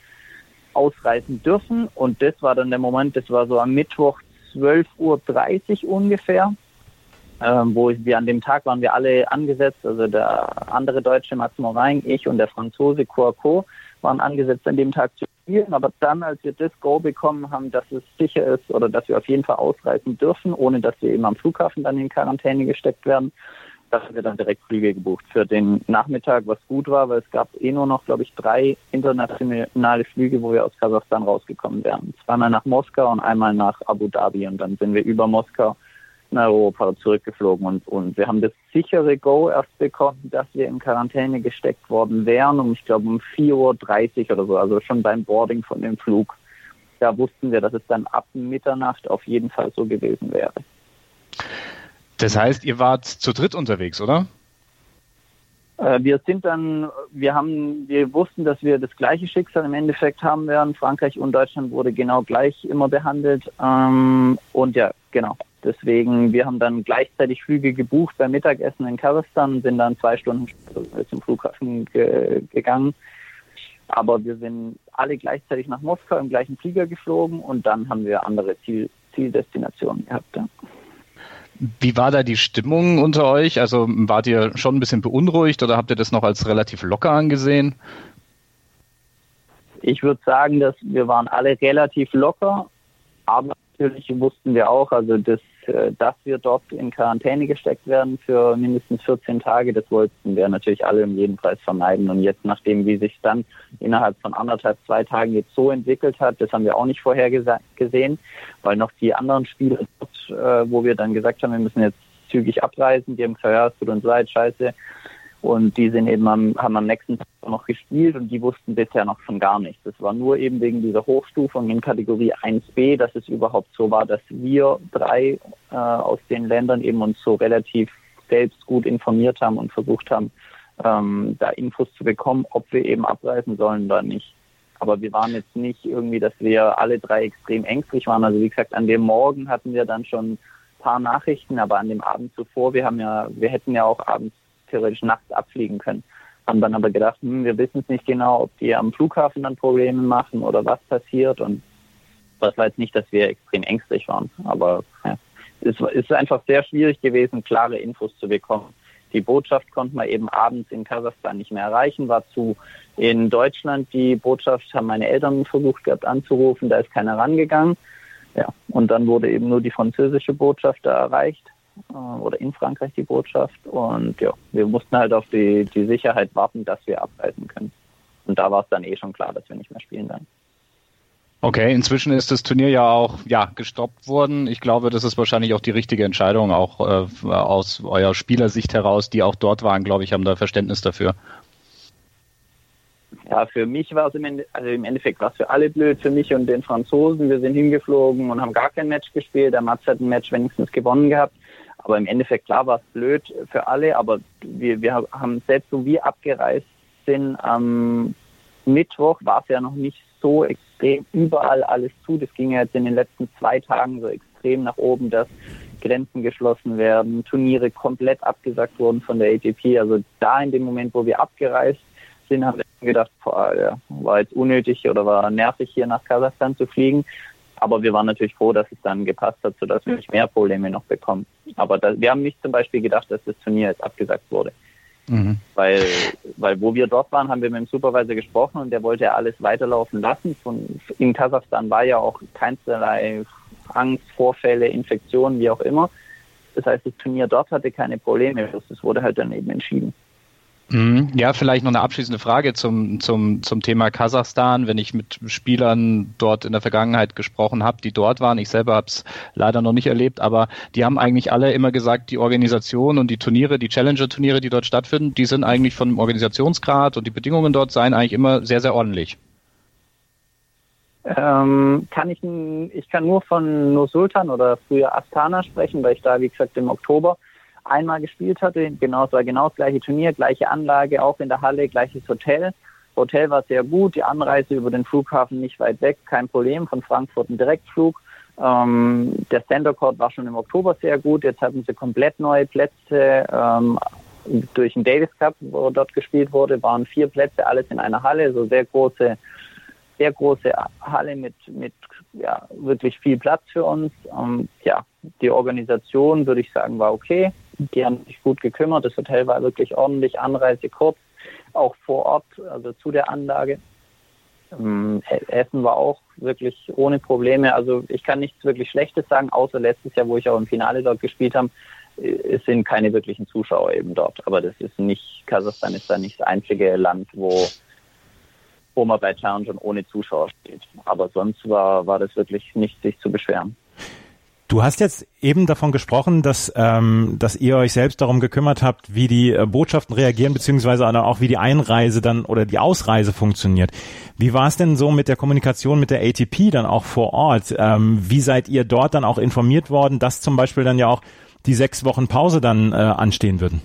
ausreisen 0.74 1.42
dürfen. 1.44 1.88
Und 1.96 2.22
das 2.22 2.34
war 2.42 2.56
dann 2.56 2.70
der 2.70 2.80
Moment, 2.80 3.16
das 3.16 3.30
war 3.30 3.48
so 3.48 3.60
am 3.60 3.74
Mittwoch 3.74 4.20
12.30 4.56 5.86
Uhr 5.86 5.94
ungefähr, 5.94 6.54
ähm, 7.44 7.76
wo 7.76 7.90
wir 7.90 8.18
an 8.18 8.26
dem 8.26 8.42
Tag 8.42 8.66
waren 8.66 8.82
wir 8.82 8.94
alle 8.94 9.30
angesetzt, 9.32 9.86
also 9.86 10.08
der 10.08 10.72
andere 10.74 11.02
Deutsche 11.02 11.36
Max 11.36 11.58
Morain, 11.58 12.02
ich 12.06 12.28
und 12.28 12.38
der 12.38 12.48
Franzose 12.48 13.06
Coaco 13.06 13.66
waren 14.02 14.20
angesetzt 14.20 14.68
an 14.68 14.78
dem 14.78 14.92
Tag 14.92 15.12
zu 15.18 15.26
spielen. 15.44 15.74
Aber 15.74 15.92
dann, 16.00 16.24
als 16.24 16.44
wir 16.44 16.54
das 16.54 16.72
Go 16.80 17.00
bekommen 17.00 17.52
haben, 17.52 17.72
dass 17.72 17.86
es 17.92 18.04
sicher 18.18 18.46
ist 18.46 18.70
oder 18.70 18.90
dass 18.90 19.08
wir 19.08 19.18
auf 19.18 19.28
jeden 19.28 19.44
Fall 19.44 19.58
ausreisen 19.58 20.18
dürfen, 20.18 20.54
ohne 20.54 20.80
dass 20.80 20.96
wir 21.02 21.14
eben 21.14 21.26
am 21.26 21.36
Flughafen 21.36 21.84
dann 21.84 21.98
in 21.98 22.10
Quarantäne 22.10 22.66
gesteckt 22.66 23.06
werden, 23.06 23.32
da 23.94 24.02
haben 24.02 24.16
wir 24.16 24.24
dann 24.24 24.38
direkt 24.38 24.64
Flüge 24.64 24.94
gebucht 24.94 25.24
für 25.32 25.46
den 25.46 25.82
Nachmittag, 25.88 26.48
was 26.48 26.58
gut 26.68 26.88
war, 26.88 27.10
weil 27.10 27.20
es 27.20 27.30
gab 27.30 27.50
eh 27.60 27.72
nur 27.72 27.86
noch, 27.86 28.04
glaube 28.06 28.24
ich, 28.24 28.34
drei 28.34 28.76
internationale 28.92 30.04
Flüge, 30.04 30.42
wo 30.42 30.52
wir 30.52 30.66
aus 30.66 30.72
Kasachstan 30.80 31.22
rausgekommen 31.22 31.84
wären. 31.84 32.14
Zweimal 32.26 32.50
nach 32.50 32.66
Moskau 32.66 33.12
und 33.12 33.20
einmal 33.20 33.54
nach 33.54 33.80
Abu 33.86 34.08
Dhabi 34.08 34.48
und 34.48 34.58
dann 34.58 34.78
sind 34.78 34.96
wir 34.96 35.04
über 35.04 35.28
Moskau 35.28 35.76
Europa 36.38 36.96
zurückgeflogen 36.98 37.66
und, 37.66 37.88
und 37.88 38.18
wir 38.18 38.28
haben 38.28 38.42
das 38.42 38.52
sichere 38.72 39.18
Go 39.18 39.50
erst 39.50 39.78
bekommen, 39.78 40.20
dass 40.24 40.48
wir 40.54 40.68
in 40.68 40.80
Quarantäne 40.80 41.42
gesteckt 41.42 41.90
worden 41.90 42.26
wären 42.26 42.60
um, 42.60 42.74
ich 42.74 42.84
glaube, 42.86 43.08
um 43.08 43.22
4.30 43.36 44.30
Uhr 44.30 44.32
oder 44.32 44.46
so, 44.46 44.58
also 44.58 44.80
schon 44.82 45.02
beim 45.02 45.24
Boarding 45.24 45.64
von 45.64 45.82
dem 45.82 45.98
Flug. 45.98 46.36
Da 47.00 47.18
wussten 47.18 47.52
wir, 47.52 47.62
dass 47.62 47.74
es 47.74 47.82
dann 47.88 48.08
ab 48.08 48.26
Mitternacht 48.34 49.10
auf 49.10 49.24
jeden 49.28 49.50
Fall 49.50 49.72
so 49.76 49.86
gewesen 49.86 50.32
wäre. 50.32 50.54
Das 52.18 52.38
heißt, 52.38 52.64
ihr 52.64 52.80
wart 52.80 53.06
zu 53.06 53.34
dritt 53.34 53.56
unterwegs, 53.56 54.00
oder? 54.00 54.28
Äh, 55.78 56.00
wir 56.02 56.20
sind 56.26 56.46
dann, 56.46 56.90
wir 57.12 57.34
haben, 57.34 57.88
wir 57.88 58.14
wussten, 58.14 58.46
dass 58.46 58.62
wir 58.62 58.80
das 58.80 58.96
gleiche 58.96 59.28
Schicksal 59.28 59.66
im 59.66 59.74
Endeffekt 59.74 60.22
haben 60.22 60.48
werden. 60.48 60.76
Frankreich 60.76 61.18
und 61.18 61.32
Deutschland 61.32 61.72
wurde 61.72 61.92
genau 61.92 62.22
gleich 62.22 62.64
immer 62.66 62.88
behandelt. 62.88 63.52
Ähm, 63.62 64.38
und 64.54 64.76
ja, 64.76 64.92
genau. 65.12 65.38
Deswegen, 65.64 66.34
wir 66.34 66.46
haben 66.46 66.60
dann 66.60 66.84
gleichzeitig 66.84 67.44
Flüge 67.44 67.74
gebucht 67.74 68.16
beim 68.18 68.32
Mittagessen 68.32 68.88
in 68.88 68.98
Kasachstan 68.98 69.56
und 69.56 69.62
sind 69.64 69.78
dann 69.78 69.98
zwei 69.98 70.18
Stunden 70.18 70.48
zum 71.10 71.22
Flughafen 71.22 71.86
ge 71.86 72.42
gegangen. 72.52 72.94
Aber 73.88 74.24
wir 74.24 74.38
sind 74.38 74.78
alle 74.94 75.18
gleichzeitig 75.18 75.68
nach 75.68 75.82
Moskau 75.82 76.18
im 76.18 76.30
gleichen 76.30 76.58
Flieger 76.58 76.88
geflogen 76.88 77.40
und 77.40 77.66
dann 77.66 77.90
haben 77.90 78.06
wir 78.06 78.26
andere 78.26 78.58
Ziel 78.62 78.90
Zieldestinationen 79.14 80.06
gehabt. 80.06 80.36
Ja. 80.36 80.48
Wie 81.80 81.96
war 81.96 82.12
da 82.12 82.24
die 82.24 82.36
Stimmung 82.36 83.02
unter 83.02 83.26
euch? 83.26 83.60
Also 83.60 83.86
wart 83.88 84.26
ihr 84.28 84.58
schon 84.58 84.76
ein 84.76 84.80
bisschen 84.80 85.02
beunruhigt 85.02 85.62
oder 85.62 85.78
habt 85.78 85.92
ihr 85.92 85.96
das 85.96 86.12
noch 86.12 86.24
als 86.24 86.48
relativ 86.48 86.82
locker 86.82 87.12
angesehen? 87.12 87.76
Ich 89.82 90.02
würde 90.02 90.20
sagen, 90.26 90.60
dass 90.60 90.76
wir 90.82 91.08
waren 91.08 91.28
alle 91.28 91.60
relativ 91.62 92.12
locker, 92.14 92.70
aber 93.26 93.54
natürlich 93.78 94.10
wussten 94.20 94.56
wir 94.56 94.70
auch, 94.70 94.92
also 94.92 95.18
das 95.18 95.40
dass 95.98 96.16
wir 96.24 96.38
dort 96.38 96.64
in 96.72 96.92
Quarantäne 96.92 97.48
gesteckt 97.48 97.88
werden 97.88 98.18
für 98.26 98.56
mindestens 98.58 99.02
14 99.04 99.40
Tage, 99.40 99.74
das 99.74 99.90
wollten 99.90 100.36
wir 100.36 100.48
natürlich 100.50 100.86
alle 100.86 101.04
um 101.04 101.18
jeden 101.18 101.38
Preis 101.38 101.60
vermeiden. 101.64 102.10
Und 102.10 102.22
jetzt, 102.22 102.44
nachdem 102.44 102.86
wie 102.86 102.98
sich 102.98 103.18
dann 103.22 103.46
innerhalb 103.80 104.20
von 104.22 104.34
anderthalb, 104.34 104.78
zwei 104.86 105.04
Tagen 105.04 105.34
jetzt 105.34 105.54
so 105.56 105.72
entwickelt 105.72 106.20
hat, 106.20 106.40
das 106.40 106.52
haben 106.52 106.66
wir 106.66 106.76
auch 106.76 106.86
nicht 106.86 107.02
vorher 107.02 107.30
gesehen, 107.30 108.20
weil 108.62 108.76
noch 108.76 108.92
die 109.00 109.14
anderen 109.14 109.46
Spiele, 109.46 109.88
äh, 110.30 110.34
wo 110.34 110.84
wir 110.84 110.96
dann 110.96 111.14
gesagt 111.14 111.44
haben, 111.44 111.52
wir 111.52 111.60
müssen 111.60 111.82
jetzt 111.82 111.98
zügig 112.30 112.64
abreisen, 112.64 113.16
die 113.16 113.24
haben 113.24 113.36
gesagt, 113.36 113.54
ja, 113.54 113.68
es 113.68 113.78
tut 113.78 113.90
uns 113.90 114.04
leid, 114.04 114.30
scheiße, 114.30 114.74
und 115.44 115.76
die 115.76 115.90
sind 115.90 116.08
eben 116.08 116.26
am, 116.30 116.56
haben 116.58 116.78
am 116.78 116.88
nächsten 116.88 117.18
Tag 117.18 117.28
noch 117.46 117.66
gespielt 117.66 118.16
und 118.16 118.30
die 118.30 118.42
wussten 118.42 118.76
bisher 118.76 119.04
noch 119.04 119.20
von 119.20 119.40
gar 119.40 119.60
nichts. 119.60 119.86
Es 119.86 120.00
war 120.00 120.14
nur 120.14 120.38
eben 120.38 120.62
wegen 120.62 120.82
dieser 120.82 121.06
Hochstufung 121.06 121.70
in 121.70 121.82
Kategorie 121.82 122.34
1b, 122.34 122.96
dass 122.96 123.14
es 123.14 123.28
überhaupt 123.28 123.68
so 123.76 123.92
war, 123.92 124.06
dass 124.06 124.22
wir 124.30 124.80
drei 124.94 125.38
äh, 125.70 125.76
aus 125.76 126.20
den 126.30 126.48
Ländern 126.48 126.82
eben 126.82 127.02
uns 127.02 127.18
so 127.22 127.36
relativ 127.36 127.92
selbst 128.30 128.66
gut 128.66 128.86
informiert 128.86 129.42
haben 129.42 129.58
und 129.58 129.74
versucht 129.74 130.10
haben, 130.12 130.32
ähm, 130.82 131.36
da 131.40 131.50
Infos 131.50 131.90
zu 131.98 132.06
bekommen, 132.06 132.46
ob 132.52 132.72
wir 132.72 132.86
eben 132.86 133.06
abreisen 133.06 133.58
sollen 133.58 133.88
oder 133.88 134.02
nicht. 134.02 134.34
Aber 134.80 135.02
wir 135.02 135.12
waren 135.12 135.34
jetzt 135.34 135.58
nicht 135.58 135.84
irgendwie, 135.84 136.22
dass 136.22 136.34
wir 136.40 136.80
alle 136.80 137.00
drei 137.00 137.26
extrem 137.26 137.66
ängstlich 137.66 138.08
waren. 138.08 138.24
Also 138.24 138.40
wie 138.40 138.48
gesagt, 138.48 138.74
an 138.74 138.88
dem 138.88 139.02
Morgen 139.02 139.50
hatten 139.50 139.74
wir 139.74 139.84
dann 139.84 140.06
schon 140.06 140.32
ein 140.32 140.40
paar 140.80 141.00
Nachrichten, 141.02 141.60
aber 141.60 141.80
an 141.80 141.90
dem 141.90 142.02
Abend 142.02 142.34
zuvor, 142.34 142.74
wir 142.74 142.86
haben 142.86 143.02
ja, 143.02 143.28
wir 143.30 143.50
hätten 143.50 143.74
ja 143.74 143.84
auch 143.84 144.08
abends 144.08 144.34
theoretisch 144.74 145.04
nachts 145.04 145.32
abfliegen 145.32 145.78
können. 145.78 146.04
haben 146.48 146.60
dann 146.60 146.74
aber 146.74 146.90
gedacht, 146.90 147.18
hm, 147.22 147.46
wir 147.46 147.58
wissen 147.58 147.80
es 147.80 147.90
nicht 147.90 148.06
genau, 148.06 148.42
ob 148.44 148.58
die 148.58 148.76
am 148.76 148.92
Flughafen 148.92 149.44
dann 149.44 149.56
Probleme 149.56 150.02
machen 150.02 150.42
oder 150.42 150.66
was 150.66 150.80
passiert. 150.90 151.40
Und 151.40 151.62
das 152.40 152.58
war 152.58 152.66
jetzt 152.66 152.80
nicht, 152.80 152.96
dass 152.96 153.06
wir 153.12 153.30
extrem 153.30 153.64
ängstlich 153.64 154.08
waren, 154.08 154.30
aber 154.44 154.84
ja, 155.06 155.18
es 155.62 155.80
ist 155.94 156.12
einfach 156.12 156.42
sehr 156.46 156.64
schwierig 156.64 157.00
gewesen, 157.00 157.44
klare 157.44 157.78
Infos 157.78 158.12
zu 158.20 158.28
bekommen. 158.28 158.74
Die 159.14 159.22
Botschaft 159.22 159.72
konnte 159.72 159.96
man 159.96 160.10
eben 160.10 160.28
abends 160.28 160.72
in 160.72 160.84
Kasachstan 160.84 161.38
nicht 161.38 161.52
mehr 161.52 161.64
erreichen, 161.64 162.08
war 162.08 162.28
zu 162.34 162.58
in 162.98 163.30
Deutschland. 163.30 163.88
Die 163.94 164.16
Botschaft 164.16 164.74
haben 164.74 164.88
meine 164.88 165.08
Eltern 165.08 165.46
versucht 165.46 165.84
gehabt 165.84 166.06
anzurufen, 166.06 166.68
da 166.68 166.80
ist 166.80 166.92
keiner 166.92 167.18
rangegangen. 167.18 167.78
Ja, 168.36 168.48
und 168.70 168.90
dann 168.90 169.06
wurde 169.06 169.30
eben 169.30 169.48
nur 169.48 169.62
die 169.62 169.72
französische 169.72 170.34
Botschaft 170.34 170.80
da 170.82 170.98
erreicht 170.98 171.53
äh, 171.92 171.94
oder 171.94 172.40
in 172.40 172.54
Frankreich 172.54 172.94
die 172.96 173.04
Botschaft. 173.04 173.66
Und 173.66 174.20
ja, 174.22 174.34
wir 174.52 174.68
mussten 174.68 174.98
halt 174.98 175.14
auf 175.14 175.26
die, 175.32 175.66
die 175.66 175.86
Sicherheit 175.86 176.34
warten, 176.34 176.66
dass 176.66 176.80
wir 176.86 177.02
abreisen 177.02 177.48
können. 177.48 177.72
Und 178.26 178.40
da 178.40 178.50
war 178.50 178.62
es 178.62 178.70
dann 178.70 178.84
eh 178.84 178.96
schon 178.96 179.14
klar, 179.14 179.34
dass 179.34 179.48
wir 179.50 179.56
nicht 179.56 179.72
mehr 179.72 179.82
spielen 179.82 180.10
werden. 180.10 180.28
Okay, 181.42 181.74
inzwischen 181.74 182.14
ist 182.14 182.32
das 182.32 182.42
Turnier 182.42 182.70
ja 182.70 182.90
auch 182.90 183.20
ja 183.26 183.52
gestoppt 183.54 184.08
worden. 184.08 184.48
Ich 184.48 184.62
glaube, 184.62 184.90
das 184.90 185.04
ist 185.04 185.18
wahrscheinlich 185.18 185.54
auch 185.54 185.60
die 185.60 185.72
richtige 185.72 186.06
Entscheidung, 186.06 186.52
auch 186.52 186.80
äh, 186.80 187.28
aus 187.28 187.84
eurer 187.84 188.16
Spielersicht 188.16 188.74
heraus, 188.74 189.10
die 189.10 189.24
auch 189.24 189.36
dort 189.36 189.62
waren, 189.62 189.84
glaube 189.84 190.06
ich, 190.06 190.14
haben 190.14 190.24
da 190.24 190.38
Verständnis 190.38 190.80
dafür. 190.80 191.16
Ja, 193.30 193.46
für 193.46 193.66
mich 193.66 193.94
war 193.94 194.08
es 194.08 194.16
im, 194.16 194.24
Ende, 194.24 194.46
also 194.54 194.70
im 194.70 194.86
Endeffekt 194.86 195.20
war 195.20 195.32
es 195.32 195.36
für 195.36 195.50
alle 195.50 195.70
blöd, 195.70 196.02
für 196.02 196.12
mich 196.12 196.34
und 196.34 196.46
den 196.48 196.64
Franzosen. 196.64 197.30
Wir 197.30 197.42
sind 197.42 197.56
hingeflogen 197.56 198.32
und 198.32 198.40
haben 198.40 198.54
gar 198.54 198.70
kein 198.70 198.88
Match 198.88 199.12
gespielt. 199.12 199.54
Der 199.54 199.62
Mats 199.62 199.86
hat 199.86 200.00
ein 200.00 200.08
Match 200.08 200.32
wenigstens 200.32 200.72
gewonnen 200.72 201.10
gehabt. 201.10 201.36
Aber 201.84 201.98
im 201.98 202.08
Endeffekt, 202.08 202.46
klar, 202.46 202.66
war 202.66 202.78
es 202.78 202.94
blöd 202.94 203.34
für 203.52 203.68
alle. 203.68 203.98
Aber 203.98 204.20
wir, 204.42 204.82
wir 204.82 205.06
haben 205.12 205.42
selbst 205.48 205.70
so 205.70 205.86
wie 205.86 206.00
abgereist 206.00 206.66
sind 207.06 207.36
am 207.38 208.16
Mittwoch, 208.66 209.20
war 209.24 209.42
es 209.42 209.50
ja 209.50 209.60
noch 209.60 209.76
nicht 209.76 210.02
so 210.22 210.46
extrem 210.46 211.06
überall 211.12 211.64
alles 211.64 211.92
zu. 212.06 212.18
Das 212.18 212.34
ging 212.34 212.52
ja 212.52 212.62
jetzt 212.62 212.76
in 212.76 212.86
den 212.86 212.96
letzten 212.96 213.30
zwei 213.38 213.60
Tagen 213.60 214.00
so 214.00 214.08
extrem 214.08 214.64
nach 214.64 214.78
oben, 214.78 215.10
dass 215.10 215.28
Grenzen 215.82 216.24
geschlossen 216.24 216.78
werden, 216.78 217.26
Turniere 217.26 217.70
komplett 217.70 218.24
abgesagt 218.24 218.80
wurden 218.80 219.02
von 219.02 219.20
der 219.20 219.34
ATP. 219.34 219.78
Also 219.78 220.00
da 220.22 220.42
in 220.42 220.52
dem 220.52 220.64
Moment, 220.64 220.94
wo 220.94 221.06
wir 221.06 221.20
abgereist 221.20 221.82
sind, 222.30 222.46
haben 222.46 222.60
wir 222.60 222.88
gedacht, 222.88 223.12
boah, 223.24 223.54
ja, 223.56 223.78
war 223.90 224.22
jetzt 224.22 224.34
unnötig 224.34 224.88
oder 224.90 225.06
war 225.06 225.30
nervig, 225.30 225.72
hier 225.74 225.88
nach 225.88 226.04
Kasachstan 226.06 226.56
zu 226.56 226.66
fliegen. 226.66 227.04
Aber 227.64 227.82
wir 227.82 227.94
waren 227.94 228.06
natürlich 228.06 228.36
froh, 228.36 228.52
dass 228.52 228.70
es 228.72 228.78
dann 228.84 229.06
gepasst 229.06 229.38
hat, 229.42 229.56
sodass 229.58 229.86
wir 229.86 229.96
nicht 229.96 230.12
mehr 230.12 230.28
Probleme 230.28 230.70
noch 230.70 230.84
bekommen. 230.84 231.26
Aber 231.56 231.78
da, 231.78 231.98
wir 231.98 232.12
haben 232.12 232.22
nicht 232.22 232.42
zum 232.42 232.52
Beispiel 232.52 232.82
gedacht, 232.82 233.10
dass 233.10 233.24
das 233.24 233.36
Turnier 233.42 233.70
jetzt 233.70 233.82
abgesagt 233.82 234.30
wurde. 234.30 234.52
Mhm. 235.08 235.38
Weil, 235.56 235.82
weil 236.36 236.60
wo 236.60 236.76
wir 236.76 236.88
dort 236.88 237.10
waren, 237.14 237.30
haben 237.30 237.42
wir 237.42 237.50
mit 237.50 237.62
dem 237.62 237.68
Supervisor 237.68 238.16
gesprochen 238.16 238.58
und 238.60 238.70
der 238.70 238.84
wollte 238.84 239.14
alles 239.14 239.36
weiterlaufen 239.40 240.02
lassen. 240.02 240.36
Von, 240.44 240.82
in 240.98 241.14
Kasachstan 241.14 241.70
war 241.70 241.84
ja 241.84 241.98
auch 241.98 242.22
keinerlei 242.34 243.24
Angst, 243.70 244.04
Vorfälle, 244.16 244.68
Infektionen, 244.68 245.40
wie 245.40 245.50
auch 245.50 245.62
immer. 245.62 245.90
Das 246.56 246.66
heißt, 246.66 246.86
das 246.86 246.94
Turnier 246.98 247.28
dort 247.28 247.50
hatte 247.50 247.72
keine 247.72 247.98
Probleme. 247.98 248.50
Das 248.52 248.84
wurde 248.84 249.02
halt 249.02 249.18
dann 249.18 249.32
eben 249.32 249.50
entschieden. 249.50 249.94
Mhm. 250.74 251.12
Ja, 251.14 251.34
vielleicht 251.34 251.64
noch 251.64 251.70
eine 251.70 251.82
abschließende 251.82 252.18
Frage 252.18 252.54
zum, 252.54 253.00
zum, 253.00 253.44
zum 253.44 253.62
Thema 253.62 253.92
Kasachstan. 253.92 254.66
Wenn 254.66 254.80
ich 254.80 254.96
mit 254.96 255.20
Spielern 255.28 256.16
dort 256.18 256.46
in 256.46 256.52
der 256.52 256.62
Vergangenheit 256.62 257.16
gesprochen 257.16 257.64
habe, 257.64 257.78
die 257.84 257.92
dort 257.92 258.20
waren, 258.22 258.40
ich 258.40 258.50
selber 258.50 258.74
habe 258.74 258.88
es 258.88 259.04
leider 259.36 259.62
noch 259.62 259.72
nicht 259.72 259.86
erlebt, 259.86 260.20
aber 260.20 260.48
die 260.74 260.84
haben 260.84 260.98
eigentlich 260.98 261.32
alle 261.32 261.54
immer 261.54 261.72
gesagt, 261.72 262.10
die 262.10 262.18
Organisation 262.18 262.98
und 262.98 263.12
die 263.12 263.18
Turniere, 263.18 263.60
die 263.60 263.70
Challenger-Turniere, 263.70 264.42
die 264.42 264.50
dort 264.50 264.66
stattfinden, 264.66 265.14
die 265.14 265.26
sind 265.26 265.44
eigentlich 265.44 265.76
vom 265.76 266.00
Organisationsgrad 266.00 266.98
und 266.98 267.06
die 267.06 267.12
Bedingungen 267.12 267.54
dort 267.54 267.72
seien 267.72 267.94
eigentlich 267.94 268.14
immer 268.14 268.44
sehr, 268.44 268.60
sehr 268.60 268.74
ordentlich. 268.74 269.20
Ähm, 271.06 271.88
kann 271.92 272.10
ich, 272.10 272.24
ich 272.74 272.90
kann 272.90 273.06
nur 273.06 273.22
von 273.22 273.76
Nur 273.76 273.88
Sultan 273.90 274.32
oder 274.32 274.58
früher 274.68 274.98
Astana 274.98 275.44
sprechen, 275.44 275.84
weil 275.84 275.94
ich 275.94 276.02
da, 276.02 276.20
wie 276.20 276.30
gesagt, 276.30 276.58
im 276.58 276.70
Oktober 276.70 277.18
einmal 277.64 278.02
gespielt 278.02 278.42
hatte. 278.42 278.72
Genau, 278.72 279.06
es 279.06 279.12
war 279.14 279.24
genau 279.24 279.50
das 279.50 279.56
gleiche 279.56 279.80
Turnier, 279.80 280.14
gleiche 280.14 280.50
Anlage, 280.50 281.04
auch 281.04 281.20
in 281.20 281.30
der 281.30 281.42
Halle, 281.42 281.68
gleiches 281.68 282.08
Hotel. 282.08 282.52
Hotel 282.96 283.30
war 283.30 283.44
sehr 283.44 283.64
gut, 283.64 283.96
die 283.96 284.04
Anreise 284.04 284.54
über 284.56 284.70
den 284.70 284.86
Flughafen 284.86 285.42
nicht 285.42 285.60
weit 285.60 285.82
weg, 285.82 285.98
kein 286.06 286.28
Problem, 286.28 286.68
von 286.68 286.82
Frankfurt 286.82 287.30
ein 287.30 287.38
Direktflug. 287.38 288.00
Ähm, 288.38 289.26
der 289.32 289.46
Center 289.48 289.74
Court 289.74 289.98
war 290.00 290.12
schon 290.12 290.28
im 290.28 290.36
Oktober 290.36 290.76
sehr 290.82 290.98
gut, 290.98 291.24
jetzt 291.24 291.42
hatten 291.42 291.64
sie 291.68 291.74
komplett 291.74 292.20
neue 292.20 292.46
Plätze. 292.46 293.26
Ähm, 293.32 293.80
durch 294.54 294.74
den 294.74 294.84
Davis 294.84 295.10
Cup, 295.20 295.36
wo 295.40 295.70
dort 295.70 295.94
gespielt 295.94 296.32
wurde, 296.32 296.62
waren 296.64 296.86
vier 296.86 297.08
Plätze, 297.08 297.46
alles 297.46 297.66
in 297.70 297.80
einer 297.80 298.04
Halle, 298.04 298.32
so 298.32 298.46
sehr 298.46 298.64
große, 298.66 299.18
sehr 299.98 300.12
große 300.14 300.52
Halle 300.82 301.16
mit, 301.16 301.36
mit 301.48 301.74
ja, 302.14 302.48
wirklich 302.52 303.00
viel 303.00 303.18
Platz 303.18 303.42
für 303.52 303.66
uns. 303.66 303.92
Ähm, 304.18 304.48
ja, 304.64 304.86
die 305.22 305.30
Organisation, 305.30 306.26
würde 306.26 306.42
ich 306.42 306.52
sagen, 306.54 306.80
war 306.80 306.94
okay. 306.94 307.32
Die 307.58 307.86
haben 307.86 308.04
sich 308.06 308.22
gut 308.24 308.42
gekümmert. 308.42 308.86
Das 308.86 308.98
Hotel 308.98 309.28
war 309.28 309.42
wirklich 309.42 309.76
ordentlich, 309.78 310.20
Anreise 310.20 310.70
kurz, 310.70 310.98
auch 311.54 311.76
vor 311.86 312.06
Ort, 312.06 312.26
also 312.50 312.74
zu 312.74 312.92
der 312.92 313.10
Anlage. 313.10 313.60
Ähm, 314.52 315.02
Essen 315.28 315.64
war 315.64 315.78
auch 315.78 316.00
wirklich 316.18 316.72
ohne 316.76 317.00
Probleme. 317.00 317.54
Also 317.54 317.84
ich 317.90 318.04
kann 318.04 318.20
nichts 318.20 318.44
wirklich 318.44 318.70
Schlechtes 318.70 319.08
sagen, 319.08 319.30
außer 319.30 319.60
letztes 319.60 319.96
Jahr, 319.96 320.08
wo 320.08 320.18
ich 320.18 320.30
auch 320.30 320.38
im 320.38 320.48
Finale 320.48 320.84
dort 320.84 321.00
gespielt 321.00 321.36
habe. 321.36 321.50
Es 321.98 322.44
sind 322.46 322.64
keine 322.64 322.92
wirklichen 322.92 323.28
Zuschauer 323.28 323.74
eben 323.74 323.94
dort. 323.94 324.26
Aber 324.26 324.42
das 324.42 324.56
ist 324.60 324.78
nicht, 324.80 325.24
Kasachstan 325.28 325.76
ist 325.76 325.90
da 325.90 325.98
nicht 325.98 326.20
das 326.20 326.28
einzige 326.28 326.76
Land, 326.76 327.08
wo, 327.14 327.48
wo 328.74 328.86
man 328.86 329.00
bei 329.00 329.14
Challenge 329.14 329.54
ohne 329.60 329.86
Zuschauer 329.88 330.30
steht. 330.42 330.62
Aber 330.86 331.10
sonst 331.10 331.48
war, 331.48 331.86
war 331.86 332.00
das 332.00 332.16
wirklich 332.16 332.56
nicht 332.56 332.82
sich 332.82 332.98
zu 333.00 333.12
beschweren. 333.12 333.56
Du 334.54 334.62
hast 334.62 334.80
jetzt 334.80 335.08
eben 335.20 335.48
davon 335.48 335.72
gesprochen, 335.72 336.22
dass, 336.22 336.54
ähm, 336.56 337.16
dass 337.18 337.36
ihr 337.36 337.58
euch 337.58 337.74
selbst 337.74 338.02
darum 338.02 338.20
gekümmert 338.20 338.62
habt, 338.62 338.94
wie 338.94 339.08
die 339.08 339.32
äh, 339.32 339.48
Botschaften 339.48 339.96
reagieren, 339.96 340.32
beziehungsweise 340.32 340.88
auch 340.88 341.20
wie 341.22 341.28
die 341.28 341.40
Einreise 341.40 342.02
dann 342.02 342.24
oder 342.24 342.46
die 342.46 342.60
Ausreise 342.60 343.14
funktioniert. 343.14 343.72
Wie 344.16 344.32
war 344.32 344.46
es 344.46 344.56
denn 344.56 344.76
so 344.76 344.92
mit 344.92 345.08
der 345.08 345.16
Kommunikation 345.16 345.80
mit 345.80 345.90
der 345.90 346.02
ATP 346.02 346.52
dann 346.52 346.68
auch 346.68 346.84
vor 346.84 347.14
Ort? 347.14 347.56
Ähm, 347.58 347.98
wie 348.08 348.22
seid 348.22 348.48
ihr 348.48 348.64
dort 348.64 348.94
dann 348.94 349.06
auch 349.06 349.18
informiert 349.18 349.72
worden, 349.72 349.98
dass 349.98 350.22
zum 350.22 350.36
Beispiel 350.36 350.64
dann 350.64 350.78
ja 350.78 350.86
auch 350.86 351.02
die 351.48 351.56
sechs 351.56 351.84
Wochen 351.84 352.08
Pause 352.08 352.40
dann 352.40 352.74
äh, 352.74 352.76
anstehen 352.76 353.42
würden? 353.42 353.60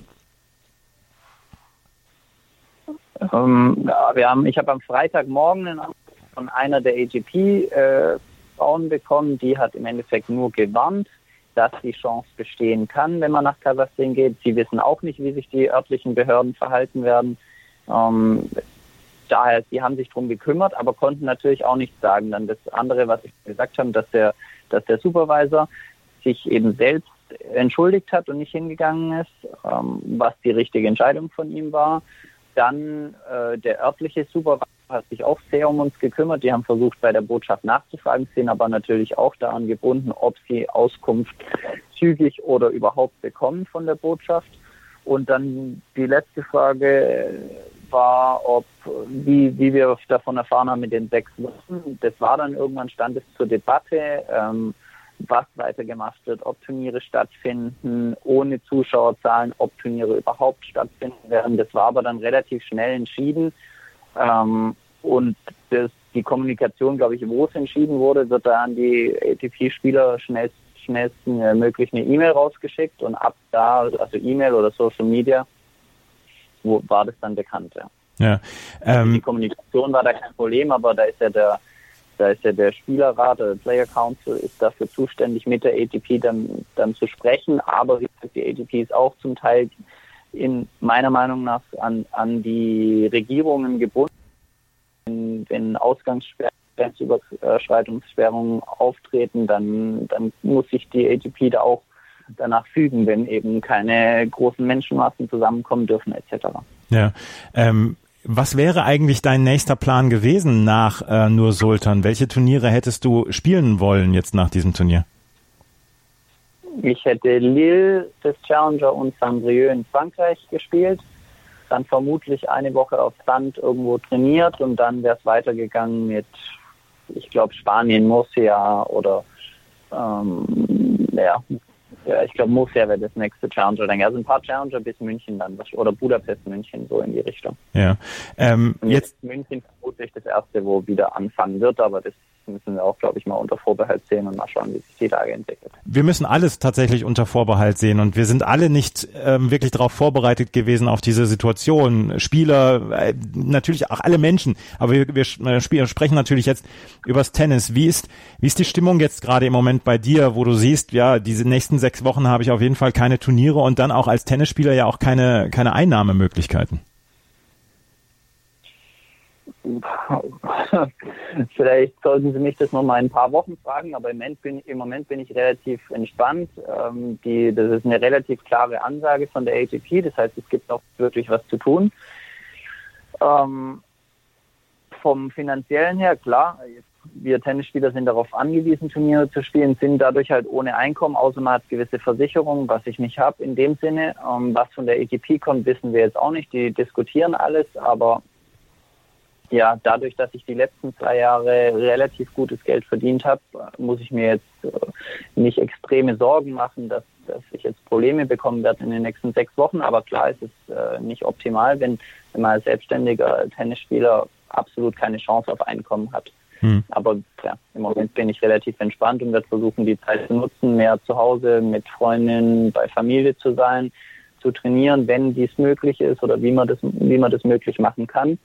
Ähm, 3.31 3.85
ja, 3.87 4.12
wir 4.14 4.31
haben, 4.31 4.46
ich 4.46 4.57
habe 4.57 4.72
am 4.72 4.81
Freitagmorgen 4.81 5.68
einen 5.68 5.81
Anruf 5.81 5.96
von 6.33 6.48
einer 6.48 6.81
der 6.81 6.94
ATP 6.94 7.35
äh, 7.72 8.18
Frauen 8.59 8.88
bekommen. 8.88 9.38
Die 9.38 9.57
hat 9.57 9.75
im 9.75 9.87
Endeffekt 9.87 10.29
nur 10.29 10.51
gewarnt, 10.53 11.09
dass 11.55 11.73
die 11.83 11.92
Chance 11.92 12.29
bestehen 12.37 12.87
kann, 12.87 13.21
wenn 13.21 13.31
man 13.31 13.44
nach 13.44 13.59
Kasachstan 13.61 14.14
geht. 14.14 14.37
Sie 14.44 14.55
wissen 14.55 14.79
auch 14.79 15.03
nicht, 15.03 15.18
wie 15.18 15.33
sich 15.33 15.49
die 15.49 15.71
örtlichen 15.71 16.14
Behörden 16.14 16.55
verhalten 16.55 17.03
werden. 17.03 17.37
Ähm, 17.88 18.49
daher, 19.29 19.64
sie 19.71 19.83
haben 19.83 19.97
sich 19.97 20.09
darum 20.09 20.29
gekümmert, 20.29 20.77
aber 20.77 20.92
konnten 20.92 21.25
natürlich 21.25 21.64
auch 21.64 21.77
nichts 21.77 22.01
sagen. 22.01 22.31
Dann 22.31 22.47
das 22.47 22.59
andere, 22.73 23.09
was 23.09 23.25
ich 23.25 23.33
gesagt 23.44 23.79
habe, 23.79 23.90
dass 23.92 24.09
der, 24.11 24.35
dass 24.68 24.85
der 24.85 24.99
Supervisor 24.99 25.68
sich 26.23 26.51
eben 26.51 26.75
selbst 26.77 27.11
entschuldigt 27.55 28.11
hat 28.12 28.29
und 28.29 28.38
nicht 28.38 28.53
hingegangen 28.53 29.21
ist, 29.21 29.51
ähm, 29.64 30.01
was 30.18 30.35
die 30.44 30.51
richtige 30.51 30.88
Entscheidung 30.88 31.31
von 31.31 31.51
ihm 31.51 31.73
war. 31.73 32.03
Dann 32.55 33.14
äh, 33.31 33.59
der 33.59 33.83
örtliche 33.83 34.27
Supervisor 34.33 34.68
hat 34.88 35.09
sich 35.09 35.24
auch 35.24 35.38
sehr 35.51 35.68
um 35.68 35.81
uns 35.81 35.98
gekümmert. 35.98 36.42
Die 36.42 36.53
haben 36.53 36.64
versucht, 36.64 37.01
bei 37.01 37.12
der 37.12 37.20
Botschaft 37.20 37.64
nachzufragen, 37.64 38.29
sind 38.35 38.48
aber 38.48 38.68
natürlich 38.68 39.16
auch 39.18 39.35
daran 39.37 39.66
gebunden, 39.66 40.12
ob 40.12 40.37
sie 40.48 40.68
Auskunft 40.68 41.35
zügig 41.98 42.42
oder 42.44 42.68
überhaupt 42.68 43.20
bekommen 43.20 43.66
von 43.66 43.87
der 43.87 43.94
Botschaft. 43.94 44.48
Und 45.05 45.31
dann 45.31 45.83
die 45.96 46.07
letzte 46.07 46.42
Frage 46.42 47.33
war, 47.90 48.46
ob, 48.46 48.66
wie, 49.09 49.57
wie 49.59 49.72
wir 49.72 49.96
davon 50.09 50.37
erfahren 50.37 50.68
haben 50.68 50.81
mit 50.81 50.92
den 50.92 51.09
sechs 51.09 51.33
Wochen. 51.38 51.98
Das 52.01 52.12
war 52.18 52.37
dann 52.37 52.55
irgendwann, 52.55 52.90
stand 52.90 53.16
es 53.16 53.22
zur 53.37 53.46
Debatte. 53.46 54.24
Ähm, 54.31 54.74
was 55.20 55.46
weitergemacht 55.57 56.24
wird, 56.27 56.44
ob 56.46 56.61
Turniere 56.62 57.01
stattfinden, 57.01 58.16
ohne 58.24 58.62
Zuschauerzahlen, 58.64 59.55
ob 59.59 59.77
Turniere 59.79 60.16
überhaupt 60.18 60.64
stattfinden 60.64 61.29
werden. 61.29 61.57
Das 61.57 61.72
war 61.74 61.88
aber 61.88 62.03
dann 62.03 62.18
relativ 62.18 62.62
schnell 62.62 62.94
entschieden. 62.94 63.53
Ähm, 64.18 64.76
und 65.02 65.37
das, 65.70 65.90
die 66.14 66.22
Kommunikation, 66.22 66.96
glaube 66.96 67.16
ich, 67.16 67.28
wo 67.28 67.44
es 67.44 67.54
entschieden 67.54 67.98
wurde, 67.98 68.28
wird 68.28 68.46
da 68.46 68.64
an 68.64 68.74
die 68.74 69.16
ATP-Spieler 69.22 70.18
schnellst, 70.18 70.57
schnellsten 70.85 71.40
äh, 71.40 71.54
möglich 71.54 71.92
eine 71.92 72.02
E-Mail 72.04 72.33
rausgeschickt 72.33 73.02
und 73.02 73.14
ab 73.14 73.37
da, 73.52 73.81
also 73.81 74.16
E-Mail 74.16 74.54
oder 74.54 74.70
Social 74.70 75.04
Media, 75.04 75.46
wo 76.62 76.83
war 76.88 77.04
das 77.04 77.14
dann 77.20 77.35
bekannt. 77.35 77.74
Ja. 77.76 77.90
Ja, 78.20 78.40
also 78.81 79.00
ähm, 79.00 79.12
die 79.12 79.20
Kommunikation 79.20 79.92
war 79.92 80.02
da 80.02 80.12
kein 80.12 80.35
Problem, 80.35 80.72
aber 80.72 80.92
da 80.92 81.04
ist 81.04 81.20
ja 81.20 81.31
der 81.31 81.61
da 82.18 82.31
ist 82.31 82.42
ja 82.42 82.52
der 82.52 82.72
Spielerrat, 82.72 83.38
der 83.38 83.54
Player 83.54 83.87
Council 83.87 84.37
ist 84.37 84.61
dafür 84.61 84.90
zuständig, 84.90 85.46
mit 85.46 85.64
der 85.64 85.74
ATP 85.74 86.18
dann, 86.20 86.66
dann 86.74 86.94
zu 86.94 87.07
sprechen. 87.07 87.61
Aber 87.61 88.00
die 88.35 88.44
ATP 88.44 88.83
ist 88.83 88.92
auch 88.92 89.16
zum 89.22 89.37
Teil 89.37 89.70
in 90.33 90.67
meiner 90.81 91.11
Meinung 91.11 91.45
nach 91.45 91.61
an, 91.81 92.07
an 92.12 92.43
die 92.43 93.09
Regierungen 93.12 93.79
gebunden. 93.79 94.14
Wenn, 95.07 95.47
wenn 95.49 95.77
Ausgangsgrenzüberschreitungssperrungen 95.77 98.62
auftreten, 98.62 99.47
dann, 99.47 100.09
dann 100.09 100.33
muss 100.43 100.69
sich 100.69 100.88
die 100.91 101.09
ATP 101.09 101.51
da 101.51 101.61
auch 101.61 101.83
danach 102.37 102.67
fügen, 102.69 103.07
wenn 103.07 103.27
eben 103.27 103.61
keine 103.61 104.27
großen 104.29 104.67
Menschenmassen 104.67 105.31
zusammenkommen 105.31 105.87
dürfen 105.87 106.12
etc. 106.12 106.49
Ja, 106.91 107.12
ähm, 107.55 107.97
was 108.25 108.57
wäre 108.57 108.85
eigentlich 108.85 109.23
dein 109.23 109.45
nächster 109.45 109.77
Plan 109.77 110.11
gewesen 110.11 110.64
nach 110.64 111.03
äh, 111.09 111.31
Nur 111.31 111.53
Sultan? 111.53 112.05
Welche 112.05 112.29
Turniere 112.29 112.69
hättest 112.69 113.05
du 113.05 113.27
spielen 113.31 113.81
wollen 113.81 114.12
jetzt 114.12 114.35
nach 114.35 114.51
diesem 114.51 114.75
Turnier? 114.75 115.05
Ich 116.83 117.04
hätte 117.04 117.38
Lille, 117.38 118.11
das 118.22 118.37
Challenger 118.46 118.94
und 118.94 119.14
Saint-Brieuc 119.18 119.72
in 119.72 119.85
Frankreich 119.85 120.38
gespielt. 120.50 121.00
Dann 121.68 121.85
vermutlich 121.85 122.48
eine 122.48 122.72
Woche 122.72 123.00
auf 123.00 123.14
Sand 123.26 123.59
irgendwo 123.59 123.98
trainiert 123.98 124.61
und 124.61 124.76
dann 124.76 125.02
wäre 125.02 125.16
es 125.18 125.26
weitergegangen 125.26 126.07
mit, 126.07 126.26
ich 127.09 127.28
glaube, 127.28 127.52
Spanien, 127.52 128.07
Murcia 128.07 128.85
oder 128.85 129.24
ähm, 129.92 130.46
ja, 131.12 131.42
ja, 132.07 132.22
ich 132.22 132.33
glaube, 132.33 132.50
Murcia 132.50 132.88
wäre 132.88 132.98
das 132.98 133.14
nächste 133.16 133.48
Challenger. 133.48 134.07
Also 134.07 134.18
ein 134.18 134.24
paar 134.24 134.40
Challenger 134.40 134.81
bis 134.81 134.98
München 134.98 135.38
dann 135.38 135.59
oder 135.72 135.92
Budapest, 135.92 136.46
München, 136.46 136.87
so 136.88 137.00
in 137.00 137.12
die 137.12 137.20
Richtung. 137.20 137.57
Ja. 137.74 137.96
Ähm, 138.38 138.76
jetzt, 138.83 138.92
jetzt 138.92 139.24
München 139.24 139.62
vermutlich 139.62 140.11
das 140.14 140.24
erste, 140.24 140.64
wo 140.64 140.87
wieder 140.87 141.14
anfangen 141.14 141.61
wird, 141.61 141.81
aber 141.81 142.00
das 142.00 142.14
müssen 142.49 142.75
wir 142.75 142.85
auch, 142.85 142.99
glaube 142.99 143.19
ich, 143.19 143.27
mal 143.27 143.37
unter 143.37 143.57
Vorbehalt 143.57 144.03
sehen 144.09 144.27
und 144.27 144.37
mal 144.37 144.49
schauen, 144.49 144.69
wie 144.69 144.79
sich 144.79 144.97
die 145.01 145.09
Lage 145.09 145.33
entwickelt. 145.33 145.73
Wir 145.85 146.03
müssen 146.03 146.27
alles 146.27 146.59
tatsächlich 146.59 147.05
unter 147.05 147.27
Vorbehalt 147.27 147.79
sehen 147.79 148.01
und 148.01 148.17
wir 148.17 148.27
sind 148.27 148.43
alle 148.43 148.71
nicht 148.71 149.09
ähm, 149.23 149.51
wirklich 149.51 149.71
darauf 149.71 149.93
vorbereitet 149.93 150.53
gewesen 150.53 150.89
auf 150.89 151.01
diese 151.01 151.27
Situation. 151.27 152.19
Spieler, 152.19 152.91
äh, 152.93 153.15
natürlich 153.35 153.91
auch 153.91 154.01
alle 154.01 154.19
Menschen, 154.19 154.57
aber 154.79 154.93
wir, 154.93 155.15
wir 155.15 155.47
äh, 155.47 155.87
sprechen 155.87 156.15
natürlich 156.15 156.47
jetzt 156.47 156.65
übers 157.07 157.33
Tennis. 157.33 157.75
Wie 157.75 157.87
ist, 157.87 158.09
wie 158.39 158.47
ist 158.47 158.59
die 158.59 158.65
Stimmung 158.65 159.01
jetzt 159.01 159.23
gerade 159.23 159.47
im 159.47 159.53
Moment 159.53 159.85
bei 159.85 159.99
dir, 159.99 160.35
wo 160.35 160.45
du 160.45 160.55
siehst, 160.55 160.93
ja, 160.93 161.19
diese 161.19 161.49
nächsten 161.49 161.79
sechs 161.79 162.05
Wochen 162.05 162.27
habe 162.27 162.43
ich 162.43 162.51
auf 162.51 162.61
jeden 162.61 162.75
Fall 162.75 162.93
keine 162.93 163.19
Turniere 163.19 163.59
und 163.61 163.79
dann 163.79 163.91
auch 163.91 164.09
als 164.09 164.25
Tennisspieler 164.25 164.73
ja 164.73 164.87
auch 164.87 164.99
keine, 164.99 165.51
keine 165.51 165.73
Einnahmemöglichkeiten? 165.73 166.81
Vielleicht 171.57 171.94
sollten 172.02 172.33
Sie 172.33 172.38
mich 172.38 172.57
das 172.57 172.72
noch 172.72 172.83
mal 172.83 172.98
in 172.98 173.07
ein 173.07 173.11
paar 173.11 173.33
Wochen 173.33 173.57
fragen, 173.62 173.94
aber 173.94 174.11
im 174.11 174.18
Moment 174.18 174.42
bin, 174.42 174.61
im 174.61 174.78
Moment 174.78 175.09
bin 175.09 175.20
ich 175.20 175.35
relativ 175.35 175.81
entspannt. 175.90 176.50
Ähm, 176.66 177.18
die, 177.24 177.54
das 177.54 177.70
ist 177.70 177.85
eine 177.85 178.00
relativ 178.00 178.42
klare 178.44 178.83
Ansage 178.83 179.26
von 179.26 179.44
der 179.44 179.54
ATP, 179.54 180.02
das 180.02 180.16
heißt, 180.16 180.37
es 180.38 180.48
gibt 180.48 180.68
noch 180.68 180.83
wirklich 180.96 181.28
was 181.28 181.46
zu 181.48 181.57
tun. 181.57 181.92
Ähm, 183.20 183.83
vom 185.02 185.31
finanziellen 185.31 185.98
her, 185.98 186.16
klar, 186.16 186.59
wir 187.14 187.40
Tennisspieler 187.40 187.92
sind 187.92 188.07
darauf 188.07 188.33
angewiesen, 188.35 188.88
Turniere 188.88 189.31
zu 189.31 189.42
spielen, 189.42 189.76
sind 189.81 189.98
dadurch 189.98 190.31
halt 190.31 190.46
ohne 190.48 190.76
Einkommen, 190.76 191.16
außer 191.16 191.40
man 191.40 191.54
hat 191.54 191.68
gewisse 191.68 191.98
Versicherungen, 191.98 192.68
was 192.68 192.87
ich 192.87 192.98
nicht 192.98 193.18
habe 193.18 193.42
in 193.42 193.54
dem 193.54 193.76
Sinne. 193.76 194.14
Ähm, 194.26 194.54
was 194.54 194.68
von 194.74 194.87
der 194.87 195.00
ATP 195.00 195.40
kommt, 195.40 195.66
wissen 195.66 195.92
wir 195.92 196.00
jetzt 196.00 196.16
auch 196.16 196.31
nicht. 196.31 196.52
Die 196.52 196.72
diskutieren 196.72 197.35
alles, 197.35 197.66
aber 197.76 198.22
ja, 199.51 199.79
dadurch, 199.83 200.15
dass 200.17 200.31
ich 200.33 200.45
die 200.45 200.55
letzten 200.55 200.95
zwei 200.97 201.19
Jahre 201.19 201.73
relativ 201.75 202.33
gutes 202.35 202.63
Geld 202.65 202.85
verdient 202.85 203.25
habe, 203.25 203.41
muss 203.79 204.01
ich 204.01 204.11
mir 204.11 204.27
jetzt 204.27 204.65
äh, 204.65 204.71
nicht 205.37 205.59
extreme 205.59 206.17
Sorgen 206.17 206.53
machen, 206.53 206.89
dass, 206.89 207.03
dass 207.27 207.43
ich 207.53 207.63
jetzt 207.63 207.83
Probleme 207.87 208.27
bekommen 208.27 208.63
werde 208.63 208.85
in 208.85 208.91
den 208.91 209.03
nächsten 209.03 209.33
sechs 209.33 209.57
Wochen. 209.57 209.81
Aber 209.81 210.03
klar, 210.03 210.31
es 210.31 210.43
ist 210.43 210.75
äh, 210.75 211.01
nicht 211.01 211.25
optimal, 211.25 211.81
wenn, 211.81 211.99
wenn 212.33 212.43
man 212.43 212.53
als 212.53 212.65
selbstständiger 212.65 213.49
Tennisspieler 213.57 214.29
absolut 214.51 214.97
keine 214.97 215.19
Chance 215.19 215.53
auf 215.53 215.63
Einkommen 215.63 216.13
hat. 216.13 216.31
Hm. 216.61 216.83
Aber 216.91 217.17
ja, 217.45 217.55
im 217.75 217.83
Moment 217.83 218.13
bin 218.15 218.29
ich 218.29 218.43
relativ 218.43 218.79
entspannt 218.81 219.23
und 219.23 219.33
werde 219.33 219.47
versuchen, 219.47 219.87
die 219.87 220.01
Zeit 220.01 220.27
zu 220.27 220.35
nutzen, 220.35 220.77
mehr 220.77 220.99
zu 221.05 221.17
Hause 221.17 221.61
mit 221.61 221.89
Freundinnen, 221.89 222.73
bei 222.73 222.89
Familie 222.89 223.37
zu 223.37 223.55
sein, 223.55 223.93
zu 224.43 224.51
trainieren, 224.51 225.07
wenn 225.07 225.35
dies 225.35 225.57
möglich 225.57 226.01
ist 226.01 226.23
oder 226.23 226.41
wie 226.43 226.53
man 226.53 226.69
das, 226.69 226.79
wie 226.83 227.19
man 227.19 227.31
das 227.31 227.45
möglich 227.45 227.79
machen 227.79 228.07
kann 228.07 228.39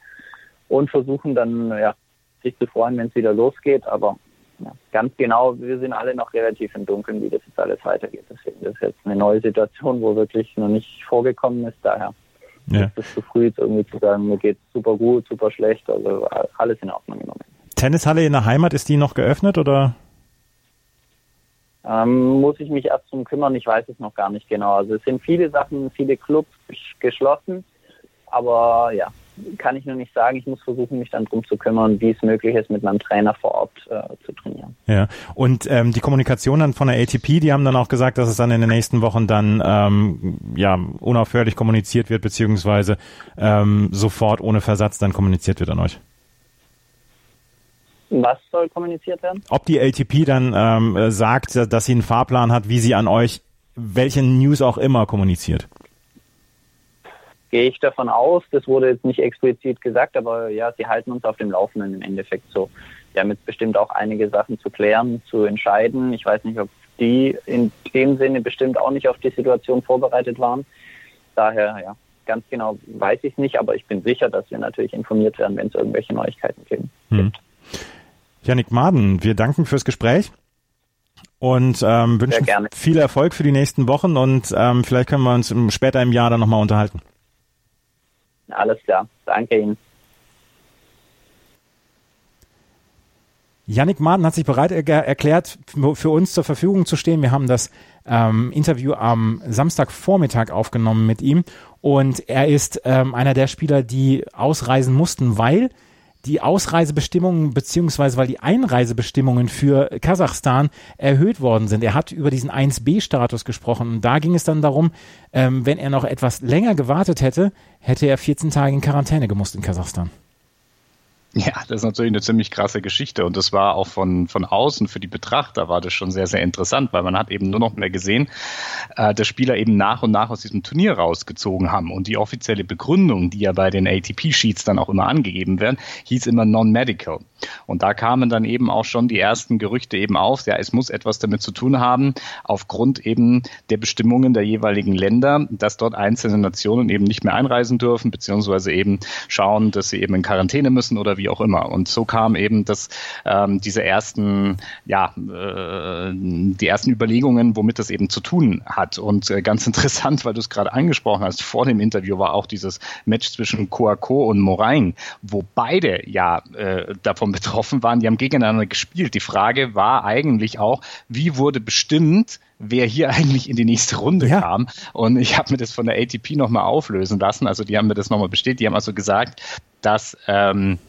und 0.73 0.89
versuchen 0.89 1.35
dann 1.35 1.69
ja, 1.69 1.93
sich 2.41 2.57
zu 2.57 2.65
freuen, 2.65 2.97
wenn 2.97 3.07
es 3.07 3.15
wieder 3.15 3.33
losgeht. 3.33 3.85
Aber 3.85 4.17
ja, 4.59 4.71
ganz 4.91 5.13
genau, 5.17 5.59
wir 5.59 5.77
sind 5.79 5.93
alle 5.93 6.15
noch 6.15 6.33
relativ 6.33 6.73
im 6.75 6.85
Dunkeln, 6.85 7.21
wie 7.21 7.29
das 7.29 7.41
jetzt 7.45 7.59
alles 7.59 7.79
weitergeht. 7.83 8.25
Deswegen 8.29 8.57
das 8.61 8.73
ist 8.73 8.81
jetzt 8.81 8.99
eine 9.05 9.15
neue 9.15 9.39
Situation, 9.39 10.01
wo 10.01 10.15
wirklich 10.15 10.55
noch 10.57 10.67
nicht 10.67 11.03
vorgekommen 11.03 11.65
ist. 11.65 11.77
Daher 11.83 12.13
ja. 12.67 12.85
ist 12.85 12.97
es 12.97 13.13
zu 13.13 13.21
früh, 13.21 13.51
irgendwie 13.55 13.85
zu 13.85 13.99
sagen, 13.99 14.27
mir 14.27 14.37
geht 14.37 14.57
super 14.73 14.97
gut, 14.97 15.27
super 15.27 15.51
schlecht. 15.51 15.87
Also 15.89 16.27
alles 16.57 16.79
in 16.81 16.89
Ordnung 16.89 17.19
Moment. 17.19 17.45
Tennishalle 17.75 18.25
in 18.25 18.31
der 18.31 18.45
Heimat, 18.45 18.73
ist 18.73 18.89
die 18.89 18.97
noch 18.97 19.13
geöffnet 19.13 19.57
oder? 19.59 19.95
Ähm, 21.85 22.39
muss 22.41 22.59
ich 22.59 22.69
mich 22.69 22.85
erst 22.85 23.11
drum 23.11 23.25
kümmern, 23.25 23.55
ich 23.55 23.67
weiß 23.67 23.89
es 23.89 23.99
noch 23.99 24.15
gar 24.15 24.29
nicht 24.29 24.47
genau. 24.47 24.75
Also 24.75 24.95
es 24.95 25.03
sind 25.03 25.21
viele 25.21 25.49
Sachen, 25.49 25.91
viele 25.91 26.15
Clubs 26.15 26.49
geschlossen, 26.99 27.65
aber 28.27 28.91
ja, 28.93 29.07
kann 29.57 29.75
ich 29.75 29.85
nur 29.85 29.95
nicht 29.95 30.13
sagen. 30.13 30.37
Ich 30.37 30.45
muss 30.45 30.61
versuchen, 30.61 30.99
mich 30.99 31.09
dann 31.09 31.25
drum 31.25 31.43
zu 31.45 31.57
kümmern, 31.57 31.99
wie 31.99 32.11
es 32.11 32.21
möglich 32.21 32.55
ist, 32.55 32.69
mit 32.69 32.83
meinem 32.83 32.99
Trainer 32.99 33.33
vor 33.33 33.51
Ort 33.51 33.71
äh, 33.89 34.01
zu 34.25 34.31
trainieren. 34.33 34.75
Ja, 34.87 35.07
und 35.35 35.69
ähm, 35.69 35.91
die 35.91 35.99
Kommunikation 35.99 36.59
dann 36.59 36.73
von 36.73 36.87
der 36.87 36.99
ATP, 37.01 37.39
die 37.39 37.51
haben 37.51 37.65
dann 37.65 37.75
auch 37.75 37.87
gesagt, 37.87 38.17
dass 38.17 38.29
es 38.29 38.37
dann 38.37 38.51
in 38.51 38.61
den 38.61 38.69
nächsten 38.69 39.01
Wochen 39.01 39.27
dann 39.27 39.61
ähm, 39.65 40.37
ja 40.55 40.77
unaufhörlich 40.99 41.55
kommuniziert 41.55 42.09
wird, 42.09 42.21
beziehungsweise 42.21 42.97
ähm, 43.37 43.89
sofort 43.91 44.41
ohne 44.41 44.61
Versatz 44.61 44.99
dann 44.99 45.13
kommuniziert 45.13 45.59
wird 45.59 45.69
an 45.69 45.79
euch. 45.79 45.99
Was 48.09 48.37
soll 48.51 48.69
kommuniziert 48.69 49.23
werden? 49.23 49.41
Ob 49.49 49.65
die 49.65 49.79
ATP 49.79 50.25
dann 50.25 50.53
ähm, 50.55 51.09
sagt, 51.09 51.55
dass 51.55 51.85
sie 51.85 51.93
einen 51.93 52.03
Fahrplan 52.03 52.51
hat, 52.51 52.69
wie 52.69 52.79
sie 52.79 52.93
an 52.93 53.07
euch 53.07 53.41
welche 53.75 54.21
News 54.21 54.61
auch 54.61 54.77
immer 54.77 55.07
kommuniziert 55.07 55.67
gehe 57.53 57.69
ich 57.69 57.79
davon 57.79 58.09
aus, 58.09 58.41
das 58.49 58.67
wurde 58.67 58.89
jetzt 58.89 59.05
nicht 59.05 59.19
explizit 59.19 59.79
gesagt, 59.79 60.17
aber 60.17 60.49
ja, 60.49 60.73
sie 60.75 60.87
halten 60.87 61.11
uns 61.11 61.23
auf 61.23 61.37
dem 61.37 61.51
Laufenden 61.51 61.93
im 61.93 62.01
Endeffekt 62.01 62.51
so. 62.51 62.67
Wir 63.11 63.21
haben 63.21 63.29
jetzt 63.29 63.45
bestimmt 63.45 63.77
auch 63.77 63.91
einige 63.91 64.27
Sachen 64.29 64.57
zu 64.57 64.71
klären, 64.71 65.21
zu 65.29 65.43
entscheiden. 65.43 66.13
Ich 66.13 66.25
weiß 66.25 66.45
nicht, 66.45 66.59
ob 66.59 66.67
die 66.99 67.37
in 67.45 67.71
dem 67.93 68.17
Sinne 68.17 68.41
bestimmt 68.41 68.79
auch 68.79 68.89
nicht 68.89 69.07
auf 69.07 69.19
die 69.19 69.29
Situation 69.29 69.83
vorbereitet 69.83 70.39
waren. 70.39 70.65
Daher, 71.35 71.79
ja, 71.83 71.95
ganz 72.25 72.43
genau 72.49 72.79
weiß 72.87 73.19
ich 73.21 73.33
es 73.33 73.37
nicht, 73.37 73.59
aber 73.59 73.75
ich 73.75 73.85
bin 73.85 74.01
sicher, 74.01 74.31
dass 74.31 74.49
wir 74.49 74.57
natürlich 74.57 74.91
informiert 74.91 75.37
werden, 75.37 75.55
wenn 75.55 75.67
es 75.67 75.75
irgendwelche 75.75 76.15
Neuigkeiten 76.15 76.65
gibt. 76.67 76.85
Hm. 77.09 77.33
Janik 78.41 78.71
Maden, 78.71 79.23
wir 79.23 79.35
danken 79.35 79.67
fürs 79.67 79.85
Gespräch 79.85 80.31
und 81.37 81.83
ähm, 81.85 82.19
wünschen 82.19 82.47
viel 82.73 82.97
Erfolg 82.97 83.35
für 83.35 83.43
die 83.43 83.51
nächsten 83.51 83.87
Wochen 83.87 84.17
und 84.17 84.51
ähm, 84.57 84.83
vielleicht 84.83 85.09
können 85.09 85.21
wir 85.21 85.35
uns 85.35 85.53
später 85.69 86.01
im 86.01 86.13
Jahr 86.13 86.31
dann 86.31 86.39
nochmal 86.39 86.59
unterhalten. 86.59 86.99
Alles 88.49 88.81
klar. 88.83 89.07
Danke 89.25 89.59
Ihnen. 89.59 89.77
Yannick 93.65 94.01
Martin 94.01 94.25
hat 94.25 94.35
sich 94.35 94.43
bereit 94.43 94.71
er 94.71 94.87
erklärt, 95.07 95.57
für 95.93 96.09
uns 96.09 96.33
zur 96.33 96.43
Verfügung 96.43 96.85
zu 96.85 96.97
stehen. 96.97 97.21
Wir 97.21 97.31
haben 97.31 97.47
das 97.47 97.71
ähm, 98.05 98.51
Interview 98.51 98.93
am 98.93 99.41
Samstagvormittag 99.47 100.51
aufgenommen 100.51 101.07
mit 101.07 101.21
ihm 101.21 101.45
und 101.79 102.27
er 102.27 102.47
ist 102.49 102.81
ähm, 102.83 103.15
einer 103.15 103.33
der 103.33 103.47
Spieler, 103.47 103.81
die 103.81 104.25
ausreisen 104.33 104.93
mussten, 104.93 105.37
weil 105.37 105.69
die 106.25 106.41
Ausreisebestimmungen 106.41 107.53
beziehungsweise 107.53 108.17
weil 108.17 108.27
die 108.27 108.39
Einreisebestimmungen 108.39 109.49
für 109.49 109.89
Kasachstan 110.01 110.69
erhöht 110.97 111.41
worden 111.41 111.67
sind. 111.67 111.83
Er 111.83 111.93
hat 111.93 112.11
über 112.11 112.29
diesen 112.29 112.49
1b-Status 112.49 113.45
gesprochen 113.45 113.89
und 113.89 114.01
da 114.01 114.19
ging 114.19 114.35
es 114.35 114.43
dann 114.43 114.61
darum, 114.61 114.91
ähm, 115.33 115.65
wenn 115.65 115.77
er 115.77 115.89
noch 115.89 116.05
etwas 116.05 116.41
länger 116.41 116.75
gewartet 116.75 117.21
hätte, 117.21 117.51
hätte 117.79 118.05
er 118.05 118.17
14 118.17 118.51
Tage 118.51 118.73
in 118.73 118.81
Quarantäne 118.81 119.27
gemusst 119.27 119.55
in 119.55 119.61
Kasachstan. 119.61 120.09
Ja, 121.35 121.63
das 121.67 121.77
ist 121.77 121.83
natürlich 121.83 122.11
eine 122.11 122.21
ziemlich 122.21 122.51
krasse 122.51 122.79
Geschichte 122.79 123.25
und 123.25 123.35
das 123.35 123.51
war 123.51 123.73
auch 123.73 123.87
von, 123.87 124.27
von 124.27 124.45
außen 124.45 124.87
für 124.87 124.99
die 124.99 125.07
Betrachter 125.07 125.67
war 125.67 125.81
das 125.81 125.91
schon 125.91 126.11
sehr, 126.11 126.27
sehr 126.27 126.43
interessant, 126.43 126.93
weil 126.93 127.01
man 127.01 127.17
hat 127.17 127.31
eben 127.31 127.49
nur 127.49 127.59
noch 127.59 127.75
mehr 127.75 127.89
gesehen, 127.89 128.29
äh, 128.97 129.15
dass 129.15 129.25
Spieler 129.25 129.57
eben 129.57 129.75
nach 129.75 130.03
und 130.03 130.11
nach 130.11 130.29
aus 130.29 130.41
diesem 130.41 130.61
Turnier 130.61 130.93
rausgezogen 130.93 131.71
haben 131.71 131.91
und 131.91 132.05
die 132.05 132.17
offizielle 132.17 132.63
Begründung, 132.63 133.31
die 133.31 133.39
ja 133.39 133.51
bei 133.51 133.71
den 133.71 133.87
ATP-Sheets 133.87 134.63
dann 134.63 134.77
auch 134.77 134.89
immer 134.89 135.07
angegeben 135.07 135.59
werden, 135.59 135.79
hieß 136.03 136.27
immer 136.27 136.45
non-medical. 136.45 137.17
Und 137.65 137.83
da 137.83 137.93
kamen 137.93 138.29
dann 138.29 138.45
eben 138.45 138.69
auch 138.69 138.85
schon 138.85 139.07
die 139.07 139.19
ersten 139.19 139.57
Gerüchte 139.57 139.97
eben 139.97 140.17
auf, 140.17 140.45
ja, 140.45 140.55
es 140.55 140.73
muss 140.73 140.89
etwas 140.89 141.19
damit 141.19 141.41
zu 141.41 141.51
tun 141.51 141.79
haben, 141.79 142.13
aufgrund 142.43 143.05
eben 143.05 143.43
der 143.69 143.77
Bestimmungen 143.77 144.33
der 144.33 144.43
jeweiligen 144.43 144.93
Länder, 144.93 145.47
dass 145.49 145.77
dort 145.77 145.95
einzelne 145.95 146.37
Nationen 146.37 146.89
eben 146.89 147.03
nicht 147.03 147.23
mehr 147.23 147.33
einreisen 147.33 147.77
dürfen, 147.77 148.11
beziehungsweise 148.11 148.71
eben 148.71 148.99
schauen, 149.27 149.71
dass 149.71 149.89
sie 149.89 150.01
eben 150.01 150.15
in 150.15 150.21
Quarantäne 150.21 150.69
müssen 150.69 150.97
oder 150.97 151.17
wie 151.17 151.22
wie 151.23 151.29
auch 151.29 151.41
immer. 151.41 151.71
Und 151.71 151.87
so 151.87 152.03
kam 152.03 152.35
eben 152.35 152.65
das, 152.65 152.89
ähm, 153.25 153.61
diese 153.61 153.81
ersten, 153.81 154.57
ja, 154.85 155.13
äh, 155.15 156.11
die 156.13 156.67
ersten 156.67 156.91
Überlegungen, 156.91 157.55
womit 157.55 157.79
das 157.79 157.89
eben 157.89 158.09
zu 158.09 158.19
tun 158.19 158.61
hat. 158.65 158.99
Und 158.99 159.31
äh, 159.31 159.41
ganz 159.41 159.65
interessant, 159.67 160.25
weil 160.25 160.33
du 160.33 160.39
es 160.39 160.49
gerade 160.49 160.73
angesprochen 160.73 161.23
hast, 161.23 161.41
vor 161.41 161.65
dem 161.65 161.79
Interview 161.79 162.19
war 162.19 162.33
auch 162.33 162.45
dieses 162.45 162.79
Match 163.05 163.31
zwischen 163.31 163.69
Coaco 163.69 164.25
und 164.25 164.39
Morain, 164.39 164.95
wo 165.21 165.43
beide 165.55 166.09
ja 166.09 166.43
äh, 166.53 166.93
davon 167.01 167.31
betroffen 167.31 167.81
waren. 167.83 168.01
Die 168.01 168.07
haben 168.07 168.17
gegeneinander 168.17 168.65
gespielt. 168.65 169.13
Die 169.13 169.21
Frage 169.21 169.75
war 169.75 170.03
eigentlich 170.03 170.59
auch, 170.59 170.81
wie 171.07 171.37
wurde 171.37 171.61
bestimmt, 171.61 172.39
wer 172.59 172.85
hier 172.85 173.09
eigentlich 173.11 173.49
in 173.49 173.55
die 173.55 173.65
nächste 173.65 173.95
Runde 173.95 174.27
ja. 174.27 174.41
kam. 174.41 174.67
Und 174.91 175.17
ich 175.17 175.37
habe 175.37 175.51
mir 175.51 175.57
das 175.57 175.71
von 175.71 175.85
der 175.85 175.95
ATP 176.01 176.31
nochmal 176.31 176.63
auflösen 176.63 177.19
lassen. 177.19 177.47
Also 177.47 177.63
die 177.63 177.77
haben 177.77 177.87
mir 177.87 177.93
das 177.93 178.09
nochmal 178.09 178.29
bestätigt. 178.29 178.59
Die 178.59 178.67
haben 178.67 178.75
also 178.75 178.93
gesagt, 178.93 179.41
dass 179.81 180.17
ähm, 180.27 180.79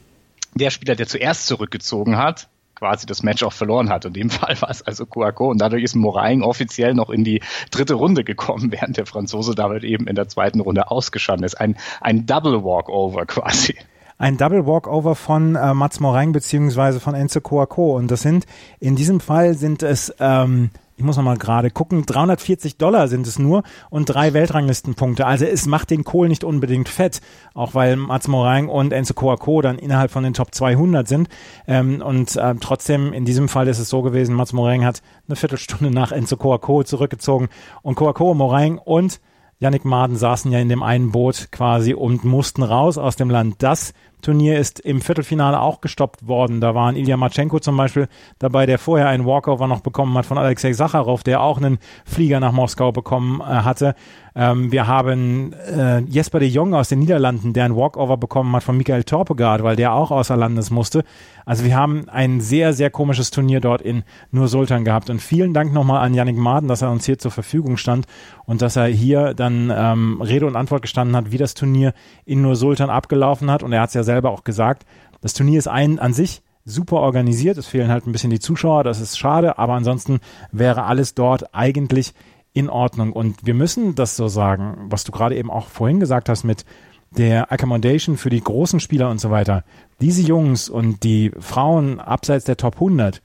der 0.54 0.70
Spieler, 0.70 0.94
der 0.96 1.06
zuerst 1.06 1.46
zurückgezogen 1.46 2.16
hat, 2.16 2.48
quasi 2.74 3.06
das 3.06 3.22
Match 3.22 3.42
auch 3.42 3.52
verloren 3.52 3.88
hat. 3.88 4.04
In 4.04 4.12
dem 4.12 4.30
Fall 4.30 4.60
war 4.60 4.70
es 4.70 4.82
also 4.82 5.06
Kouakou 5.06 5.50
und 5.50 5.58
dadurch 5.58 5.82
ist 5.82 5.94
Moraing 5.94 6.42
offiziell 6.42 6.94
noch 6.94 7.10
in 7.10 7.24
die 7.24 7.40
dritte 7.70 7.94
Runde 7.94 8.24
gekommen, 8.24 8.72
während 8.72 8.96
der 8.96 9.06
Franzose 9.06 9.54
damit 9.54 9.84
eben 9.84 10.06
in 10.06 10.16
der 10.16 10.28
zweiten 10.28 10.60
Runde 10.60 10.90
ausgestanden 10.90 11.44
ist. 11.44 11.54
Ein, 11.54 11.76
ein 12.00 12.26
Double 12.26 12.64
Walkover 12.64 13.26
quasi 13.26 13.76
ein 14.16 14.36
Double 14.36 14.64
Walkover 14.64 15.16
von 15.16 15.56
äh, 15.56 15.74
Mats 15.74 15.98
Moraing 15.98 16.32
beziehungsweise 16.32 17.00
von 17.00 17.14
Enzo 17.14 17.40
Coaco 17.40 17.96
und 17.96 18.10
das 18.10 18.22
sind 18.22 18.46
in 18.78 18.94
diesem 18.94 19.18
Fall 19.18 19.54
sind 19.54 19.82
es 19.82 20.14
ähm, 20.20 20.70
ich 20.96 21.04
muss 21.04 21.16
noch 21.16 21.24
mal 21.24 21.36
gerade 21.36 21.70
gucken, 21.70 22.06
340 22.06 22.76
Dollar 22.76 23.08
sind 23.08 23.26
es 23.26 23.38
nur 23.38 23.64
und 23.90 24.06
drei 24.06 24.32
Weltranglistenpunkte. 24.32 25.26
Also 25.26 25.44
es 25.44 25.66
macht 25.66 25.90
den 25.90 26.04
Kohl 26.04 26.28
nicht 26.28 26.44
unbedingt 26.44 26.88
fett, 26.88 27.20
auch 27.52 27.74
weil 27.74 27.96
Mats 27.96 28.28
Morang 28.28 28.68
und 28.68 28.92
Enzo 28.92 29.14
Coaco 29.14 29.60
dann 29.60 29.78
innerhalb 29.78 30.10
von 30.10 30.22
den 30.22 30.34
Top 30.34 30.54
200 30.54 31.08
sind. 31.08 31.28
Ähm, 31.66 32.00
und 32.00 32.36
äh, 32.36 32.54
trotzdem, 32.60 33.12
in 33.12 33.24
diesem 33.24 33.48
Fall 33.48 33.66
ist 33.66 33.80
es 33.80 33.88
so 33.88 34.02
gewesen, 34.02 34.36
Mats 34.36 34.52
Morang 34.52 34.84
hat 34.84 35.02
eine 35.26 35.36
Viertelstunde 35.36 35.90
nach 35.90 36.12
Enzo 36.12 36.36
Coaco 36.36 36.84
zurückgezogen 36.84 37.48
und 37.82 37.96
Coaco, 37.96 38.34
Morang 38.34 38.78
und 38.78 39.20
Yannick 39.58 39.84
Maden 39.84 40.16
saßen 40.16 40.50
ja 40.52 40.58
in 40.58 40.68
dem 40.68 40.82
einen 40.82 41.10
Boot 41.10 41.48
quasi 41.50 41.94
und 41.94 42.24
mussten 42.24 42.62
raus 42.62 42.98
aus 42.98 43.16
dem 43.16 43.30
Land. 43.30 43.56
Das 43.62 43.94
Turnier 44.24 44.58
ist 44.58 44.80
im 44.80 45.00
Viertelfinale 45.00 45.60
auch 45.60 45.80
gestoppt 45.80 46.26
worden. 46.26 46.60
Da 46.60 46.74
waren 46.74 46.96
Ilya 46.96 47.16
Matschenko 47.16 47.60
zum 47.60 47.76
Beispiel 47.76 48.08
dabei, 48.38 48.66
der 48.66 48.78
vorher 48.78 49.08
einen 49.08 49.26
Walkover 49.26 49.68
noch 49.68 49.80
bekommen 49.80 50.16
hat 50.18 50.26
von 50.26 50.38
Alexei 50.38 50.72
Sacharow, 50.72 51.22
der 51.22 51.40
auch 51.40 51.58
einen 51.58 51.78
Flieger 52.04 52.40
nach 52.40 52.52
Moskau 52.52 52.90
bekommen 52.90 53.40
äh, 53.40 53.44
hatte. 53.44 53.94
Ähm, 54.36 54.72
wir 54.72 54.88
haben 54.88 55.52
äh, 55.52 56.00
Jesper 56.00 56.40
de 56.40 56.48
Jong 56.48 56.74
aus 56.74 56.88
den 56.88 56.98
Niederlanden, 56.98 57.52
der 57.52 57.66
einen 57.66 57.76
Walkover 57.76 58.16
bekommen 58.16 58.54
hat 58.56 58.64
von 58.64 58.76
Michael 58.76 59.04
Torpegaard, 59.04 59.62
weil 59.62 59.76
der 59.76 59.92
auch 59.92 60.10
außer 60.10 60.36
Landes 60.36 60.70
musste. 60.70 61.04
Also 61.46 61.64
wir 61.64 61.76
haben 61.76 62.08
ein 62.08 62.40
sehr, 62.40 62.72
sehr 62.72 62.90
komisches 62.90 63.30
Turnier 63.30 63.60
dort 63.60 63.82
in 63.82 64.02
Nur 64.32 64.48
Sultan 64.48 64.84
gehabt. 64.84 65.08
Und 65.10 65.20
vielen 65.20 65.54
Dank 65.54 65.72
nochmal 65.72 66.04
an 66.04 66.14
Yannick 66.14 66.36
Maden, 66.36 66.68
dass 66.68 66.82
er 66.82 66.90
uns 66.90 67.06
hier 67.06 67.18
zur 67.18 67.30
Verfügung 67.30 67.76
stand 67.76 68.06
und 68.44 68.60
dass 68.60 68.76
er 68.76 68.86
hier 68.86 69.34
dann 69.34 69.72
ähm, 69.74 70.20
Rede 70.20 70.46
und 70.46 70.56
Antwort 70.56 70.82
gestanden 70.82 71.14
hat, 71.14 71.30
wie 71.30 71.38
das 71.38 71.54
Turnier 71.54 71.92
in 72.24 72.42
Nur 72.42 72.56
Sultan 72.56 72.90
abgelaufen 72.90 73.50
hat. 73.50 73.62
Und 73.62 73.72
er 73.72 73.82
hat 73.82 73.88
es 73.88 73.94
ja 73.94 74.02
selber 74.14 74.30
auch 74.30 74.44
gesagt, 74.44 74.86
das 75.20 75.34
Turnier 75.34 75.58
ist 75.58 75.68
ein 75.68 75.98
an 75.98 76.12
sich 76.12 76.42
super 76.64 76.96
organisiert. 76.96 77.58
Es 77.58 77.66
fehlen 77.66 77.90
halt 77.90 78.06
ein 78.06 78.12
bisschen 78.12 78.30
die 78.30 78.38
Zuschauer, 78.38 78.84
das 78.84 79.00
ist 79.00 79.18
schade, 79.18 79.58
aber 79.58 79.74
ansonsten 79.74 80.20
wäre 80.52 80.84
alles 80.84 81.14
dort 81.14 81.54
eigentlich 81.54 82.14
in 82.52 82.70
Ordnung. 82.70 83.12
Und 83.12 83.44
wir 83.44 83.54
müssen 83.54 83.96
das 83.96 84.16
so 84.16 84.28
sagen, 84.28 84.86
was 84.88 85.02
du 85.02 85.10
gerade 85.10 85.36
eben 85.36 85.50
auch 85.50 85.66
vorhin 85.66 85.98
gesagt 85.98 86.28
hast 86.28 86.44
mit 86.44 86.64
der 87.10 87.52
Accommodation 87.52 88.16
für 88.16 88.30
die 88.30 88.40
großen 88.40 88.80
Spieler 88.80 89.10
und 89.10 89.20
so 89.20 89.30
weiter. 89.30 89.64
Diese 90.00 90.22
Jungs 90.22 90.68
und 90.68 91.02
die 91.02 91.32
Frauen 91.38 92.00
abseits 92.00 92.44
der 92.44 92.56
Top 92.56 92.74
100, 92.74 93.20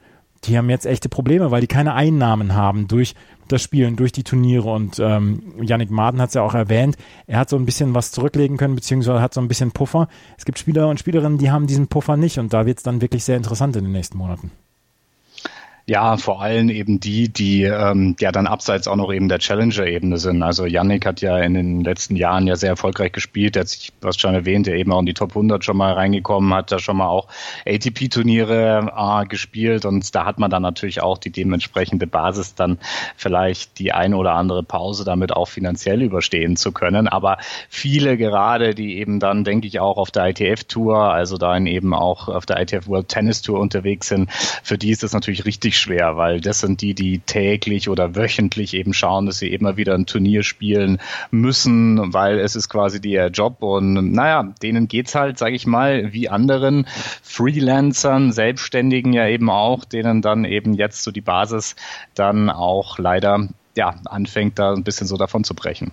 die 0.45 0.57
haben 0.57 0.69
jetzt 0.69 0.85
echte 0.85 1.09
Probleme, 1.09 1.51
weil 1.51 1.61
die 1.61 1.67
keine 1.67 1.93
Einnahmen 1.93 2.55
haben 2.55 2.87
durch 2.87 3.13
das 3.51 3.61
Spielen, 3.61 3.95
durch 3.95 4.11
die 4.11 4.23
Turniere. 4.23 4.71
Und 4.71 4.99
ähm, 4.99 5.53
Yannick 5.61 5.91
Maden 5.91 6.21
hat 6.21 6.29
es 6.29 6.35
ja 6.35 6.41
auch 6.41 6.53
erwähnt, 6.53 6.97
er 7.27 7.39
hat 7.39 7.49
so 7.49 7.57
ein 7.57 7.65
bisschen 7.65 7.93
was 7.93 8.11
zurücklegen 8.11 8.57
können, 8.57 8.75
beziehungsweise 8.75 9.21
hat 9.21 9.33
so 9.33 9.41
ein 9.41 9.47
bisschen 9.47 9.71
Puffer. 9.71 10.07
Es 10.37 10.45
gibt 10.45 10.59
Spieler 10.59 10.87
und 10.87 10.99
Spielerinnen, 10.99 11.37
die 11.37 11.51
haben 11.51 11.67
diesen 11.67 11.87
Puffer 11.87 12.17
nicht 12.17 12.39
und 12.39 12.53
da 12.53 12.65
wird 12.65 12.77
es 12.77 12.83
dann 12.83 13.01
wirklich 13.01 13.23
sehr 13.23 13.37
interessant 13.37 13.75
in 13.75 13.83
den 13.83 13.93
nächsten 13.93 14.17
Monaten. 14.17 14.51
Ja, 15.89 16.17
vor 16.17 16.39
allem 16.39 16.69
eben 16.69 16.99
die, 16.99 17.29
die 17.29 17.63
ähm, 17.63 18.15
ja 18.19 18.31
dann 18.31 18.45
abseits 18.45 18.87
auch 18.87 18.95
noch 18.95 19.11
eben 19.11 19.27
der 19.27 19.39
Challenger-Ebene 19.39 20.19
sind. 20.19 20.43
Also 20.43 20.67
Yannick 20.67 21.03
hat 21.03 21.19
ja 21.21 21.39
in 21.39 21.55
den 21.55 21.83
letzten 21.83 22.15
Jahren 22.15 22.45
ja 22.45 22.55
sehr 22.55 22.69
erfolgreich 22.69 23.11
gespielt. 23.11 23.55
Er 23.55 23.61
hat 23.61 23.69
sich, 23.69 23.91
was 23.99 24.17
schon 24.17 24.35
erwähnt, 24.35 24.67
er 24.67 24.75
eben 24.75 24.91
auch 24.91 24.99
in 24.99 25.07
die 25.07 25.15
Top 25.15 25.31
100 25.31 25.65
schon 25.65 25.77
mal 25.77 25.93
reingekommen, 25.93 26.53
hat 26.53 26.71
da 26.71 26.77
schon 26.77 26.97
mal 26.97 27.07
auch 27.07 27.27
ATP-Turniere 27.65 28.91
äh, 28.95 29.25
gespielt 29.25 29.83
und 29.83 30.13
da 30.13 30.25
hat 30.25 30.37
man 30.37 30.51
dann 30.51 30.61
natürlich 30.61 31.01
auch 31.01 31.17
die 31.17 31.31
dementsprechende 31.31 32.05
Basis, 32.05 32.53
dann 32.53 32.77
vielleicht 33.17 33.79
die 33.79 33.91
ein 33.91 34.13
oder 34.13 34.33
andere 34.33 34.61
Pause 34.61 35.05
damit 35.05 35.35
auch 35.35 35.47
finanziell 35.47 36.03
überstehen 36.03 36.55
zu 36.55 36.71
können. 36.71 37.07
Aber 37.07 37.39
viele 37.67 38.15
gerade, 38.15 38.75
die 38.75 38.99
eben 38.99 39.19
dann, 39.19 39.43
denke 39.43 39.65
ich, 39.65 39.79
auch 39.79 39.97
auf 39.97 40.11
der 40.11 40.27
ITF-Tour, 40.27 40.99
also 40.99 41.39
dann 41.39 41.65
eben 41.65 41.95
auch 41.95 42.27
auf 42.27 42.45
der 42.45 42.61
ITF 42.61 42.87
World 42.87 43.07
Tennis 43.07 43.41
Tour 43.41 43.59
unterwegs 43.59 44.09
sind, 44.09 44.31
für 44.61 44.77
die 44.77 44.91
ist 44.91 45.01
das 45.01 45.13
natürlich 45.13 45.45
richtig 45.45 45.78
schwer, 45.79 46.17
weil 46.17 46.41
das 46.41 46.59
sind 46.59 46.81
die, 46.81 46.93
die 46.93 47.19
täglich 47.19 47.89
oder 47.89 48.15
wöchentlich 48.15 48.73
eben 48.73 48.93
schauen, 48.93 49.25
dass 49.25 49.39
sie 49.39 49.47
immer 49.47 49.77
wieder 49.77 49.95
ein 49.95 50.05
Turnier 50.05 50.43
spielen 50.43 50.99
müssen, 51.31 52.13
weil 52.13 52.39
es 52.39 52.55
ist 52.55 52.69
quasi 52.69 52.99
ihr 53.03 53.27
Job 53.27 53.63
und 53.63 54.11
naja, 54.11 54.53
denen 54.61 54.87
geht's 54.87 55.15
halt, 55.15 55.37
sage 55.37 55.55
ich 55.55 55.65
mal, 55.65 56.13
wie 56.13 56.29
anderen 56.29 56.85
Freelancern, 57.23 58.31
Selbstständigen 58.31 59.13
ja 59.13 59.27
eben 59.27 59.49
auch, 59.49 59.85
denen 59.85 60.21
dann 60.21 60.45
eben 60.45 60.73
jetzt 60.73 61.03
so 61.03 61.11
die 61.11 61.21
Basis 61.21 61.75
dann 62.13 62.49
auch 62.49 62.99
leider 62.99 63.47
ja 63.75 63.95
anfängt, 64.05 64.59
da 64.59 64.73
ein 64.73 64.83
bisschen 64.83 65.07
so 65.07 65.17
davon 65.17 65.43
zu 65.43 65.55
brechen. 65.55 65.91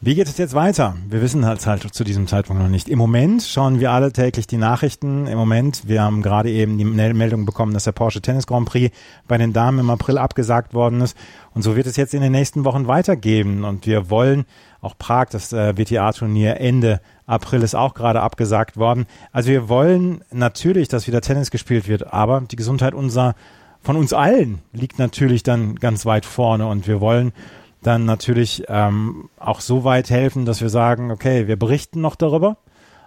Wie 0.00 0.14
geht 0.14 0.28
es 0.28 0.38
jetzt 0.38 0.54
weiter? 0.54 0.96
Wir 1.08 1.20
wissen 1.20 1.44
halt 1.44 1.66
halt 1.66 1.82
zu 1.92 2.04
diesem 2.04 2.28
Zeitpunkt 2.28 2.62
noch 2.62 2.68
nicht. 2.68 2.88
Im 2.88 2.98
Moment 2.98 3.42
schauen 3.42 3.80
wir 3.80 3.90
alle 3.90 4.12
täglich 4.12 4.46
die 4.46 4.56
Nachrichten. 4.56 5.26
Im 5.26 5.36
Moment, 5.36 5.88
wir 5.88 6.02
haben 6.02 6.22
gerade 6.22 6.52
eben 6.52 6.78
die 6.78 6.84
Meldung 6.84 7.44
bekommen, 7.46 7.74
dass 7.74 7.82
der 7.82 7.90
Porsche 7.90 8.20
Tennis 8.20 8.46
Grand 8.46 8.68
Prix 8.68 8.96
bei 9.26 9.38
den 9.38 9.52
Damen 9.52 9.80
im 9.80 9.90
April 9.90 10.16
abgesagt 10.16 10.72
worden 10.72 11.00
ist. 11.00 11.16
Und 11.52 11.62
so 11.62 11.74
wird 11.74 11.88
es 11.88 11.96
jetzt 11.96 12.14
in 12.14 12.22
den 12.22 12.30
nächsten 12.30 12.64
Wochen 12.64 12.86
weitergehen. 12.86 13.64
Und 13.64 13.86
wir 13.86 14.08
wollen 14.08 14.44
auch 14.80 14.96
Prag, 14.96 15.30
das 15.30 15.52
äh, 15.52 15.76
WTA-Turnier 15.76 16.60
Ende 16.60 17.00
April 17.26 17.64
ist 17.64 17.74
auch 17.74 17.94
gerade 17.94 18.20
abgesagt 18.20 18.76
worden. 18.76 19.04
Also 19.32 19.50
wir 19.50 19.68
wollen 19.68 20.22
natürlich, 20.30 20.86
dass 20.86 21.08
wieder 21.08 21.22
Tennis 21.22 21.50
gespielt 21.50 21.88
wird, 21.88 22.12
aber 22.12 22.42
die 22.48 22.56
Gesundheit 22.56 22.94
unser, 22.94 23.34
von 23.80 23.96
uns 23.96 24.12
allen 24.12 24.60
liegt 24.72 25.00
natürlich 25.00 25.42
dann 25.42 25.74
ganz 25.74 26.06
weit 26.06 26.24
vorne 26.24 26.68
und 26.68 26.86
wir 26.86 27.00
wollen 27.00 27.32
dann 27.82 28.04
natürlich 28.04 28.64
ähm, 28.68 29.28
auch 29.38 29.60
so 29.60 29.84
weit 29.84 30.10
helfen, 30.10 30.44
dass 30.44 30.60
wir 30.60 30.68
sagen, 30.68 31.10
okay, 31.10 31.46
wir 31.46 31.56
berichten 31.56 32.00
noch 32.00 32.16
darüber, 32.16 32.58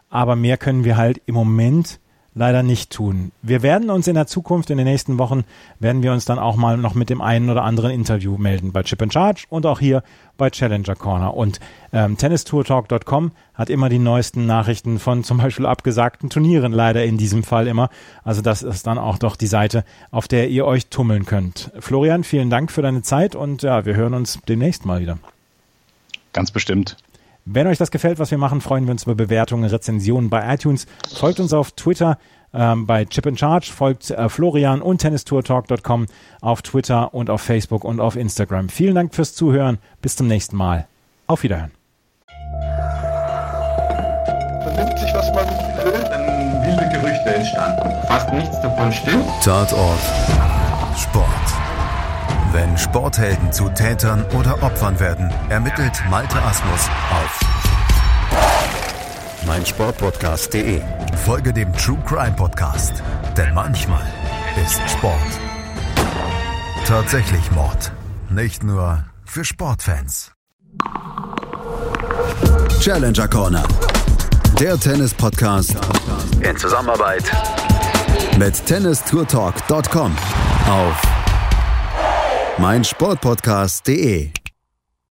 aber 0.10 0.36
mehr 0.36 0.58
können 0.58 0.84
wir 0.84 0.98
halt 0.98 1.22
im 1.26 1.36
Moment 1.36 2.00
leider 2.34 2.63
nicht 2.63 2.91
tun. 2.91 3.32
Wir 3.41 3.62
werden 3.62 3.89
uns 3.89 4.08
in 4.08 4.15
der 4.15 4.28
Zukunft, 4.28 4.70
in 4.70 4.78
den 4.78 4.88
nächsten 4.88 5.17
Wochen, 5.17 5.44
werden 5.80 6.02
wir 6.02 6.13
uns 6.13 6.26
dann 6.26 6.39
auch 6.39 6.56
mal 6.56 6.78
noch 6.78 6.96
mit 6.96 7.10
dem 7.10 7.22
einen 7.22 7.50
oder 7.50 7.63
anderen 7.63 7.91
Interview 7.91 8.38
melden 8.38 8.72
bei 8.72 8.84
Chip 8.84 9.02
and 9.02 9.13
Charge 9.13 9.46
und 9.50 9.65
auch 9.65 9.80
hier 9.80 10.04
bei 10.38 10.50
Challenger 10.50 10.96
Corner. 10.96 11.36
Und 11.36 11.60
ähm, 11.91 12.17
tennistourtalk.com 12.17 13.32
hat 13.54 13.70
immer 13.70 13.89
die 13.89 14.00
neuesten 14.00 14.46
Nachrichten 14.46 14.98
von 14.98 15.24
zum 15.24 15.38
Beispiel 15.39 15.65
abgesagten 15.65 16.30
Turnieren, 16.30 16.72
leider 16.72 17.04
in 17.04 17.17
diesem 17.17 17.44
Fall 17.44 17.67
immer. 17.67 17.89
Also 18.24 18.41
das 18.41 18.63
ist 18.63 18.88
dann 18.88 18.98
auch 18.98 19.17
doch 19.17 19.36
die 19.36 19.48
Seite, 19.48 19.84
auf 20.10 20.28
der 20.28 20.50
ihr 20.50 20.65
euch 20.65 20.88
tummeln 20.88 21.26
könnt. 21.26 21.72
Florian, 21.80 22.24
vielen 22.24 22.50
Dank 22.50 22.72
für 22.72 22.82
deine 22.82 23.02
Zeit 23.02 23.36
und 23.36 23.62
ja, 23.62 23.86
wir 23.86 23.96
hören 23.96 24.13
uns 24.13 24.39
demnächst 24.48 24.86
mal 24.86 25.02
wieder. 25.02 25.17
Ganz 26.34 26.52
bestimmt. 26.52 26.96
Wenn 27.45 27.67
euch 27.67 27.77
das 27.77 27.91
gefällt, 27.91 28.19
was 28.19 28.32
wir 28.32 28.38
machen, 28.38 28.62
freuen 28.62 28.86
wir 28.86 28.91
uns 28.91 29.04
über 29.04 29.15
Bewertungen, 29.15 29.69
Rezensionen 29.69 30.30
bei 30.30 30.54
iTunes. 30.54 30.86
Folgt 31.15 31.39
uns 31.39 31.54
auf 31.54 31.71
Twitter 31.71 32.17
ähm, 32.54 32.86
bei 32.86 33.06
Chip 33.06 33.25
in 33.25 33.38
Charge, 33.38 33.71
folgt 33.73 34.12
äh, 34.12 34.30
Florian 34.30 34.82
und 34.82 34.99
tennistourtalk.com 34.99 36.06
auf 36.41 36.62
Twitter 36.62 37.13
und 37.13 37.30
auf 37.30 37.41
Facebook 37.41 37.84
und 37.84 37.99
auf 37.99 38.15
Instagram. 38.15 38.69
Vielen 38.69 38.95
Dank 38.95 39.15
fürs 39.15 39.34
Zuhören. 39.34 39.80
Bis 40.01 40.15
zum 40.15 40.27
nächsten 40.27 40.56
Mal. 40.56 40.88
Auf 41.27 41.43
Wiederhören. 41.43 41.71
Man 44.65 44.75
nimmt 44.75 44.99
sich, 44.99 45.13
was 45.13 45.34
man 45.34 45.45
will. 45.45 46.04
Dann 46.10 46.62
wilde 46.63 46.89
Gerüchte 46.89 47.36
entstanden. 47.36 47.89
Fast 48.08 48.34
nichts 48.34 48.60
davon 48.62 48.91
stimmt. 48.91 49.25
Tatort 49.43 49.99
Sport. 50.97 51.40
Wenn 52.52 52.78
Sporthelden 52.78 53.52
zu 53.52 53.70
Tätern 53.70 54.26
oder 54.38 54.62
Opfern 54.62 55.00
werden, 55.00 55.32
ermittelt 55.50 55.94
Malte 56.10 56.42
Asmus 56.42 56.90
auf 57.12 57.40
meinsportpodcast.de. 59.46 60.82
Folge 61.26 61.54
dem 61.54 61.72
True 61.74 61.98
Crime 62.06 62.36
Podcast, 62.36 63.02
denn 63.38 63.54
manchmal 63.54 64.06
ist 64.64 64.80
Sport 64.90 65.18
tatsächlich 66.92 67.52
Mord. 67.52 67.92
Nicht 68.30 68.64
nur 68.64 69.06
für 69.24 69.46
Sportfans. 69.46 70.34
Challenger 72.82 73.30
Corner. 73.30 73.64
Der 74.60 74.78
Tennis-Podcast 74.78 75.78
In 76.42 76.58
Zusammenarbeit 76.58 77.24
mit 78.38 78.66
tennistourtalk.com 78.66 80.16
auf 80.68 81.21
meinsportpodcast.de. 82.62 84.40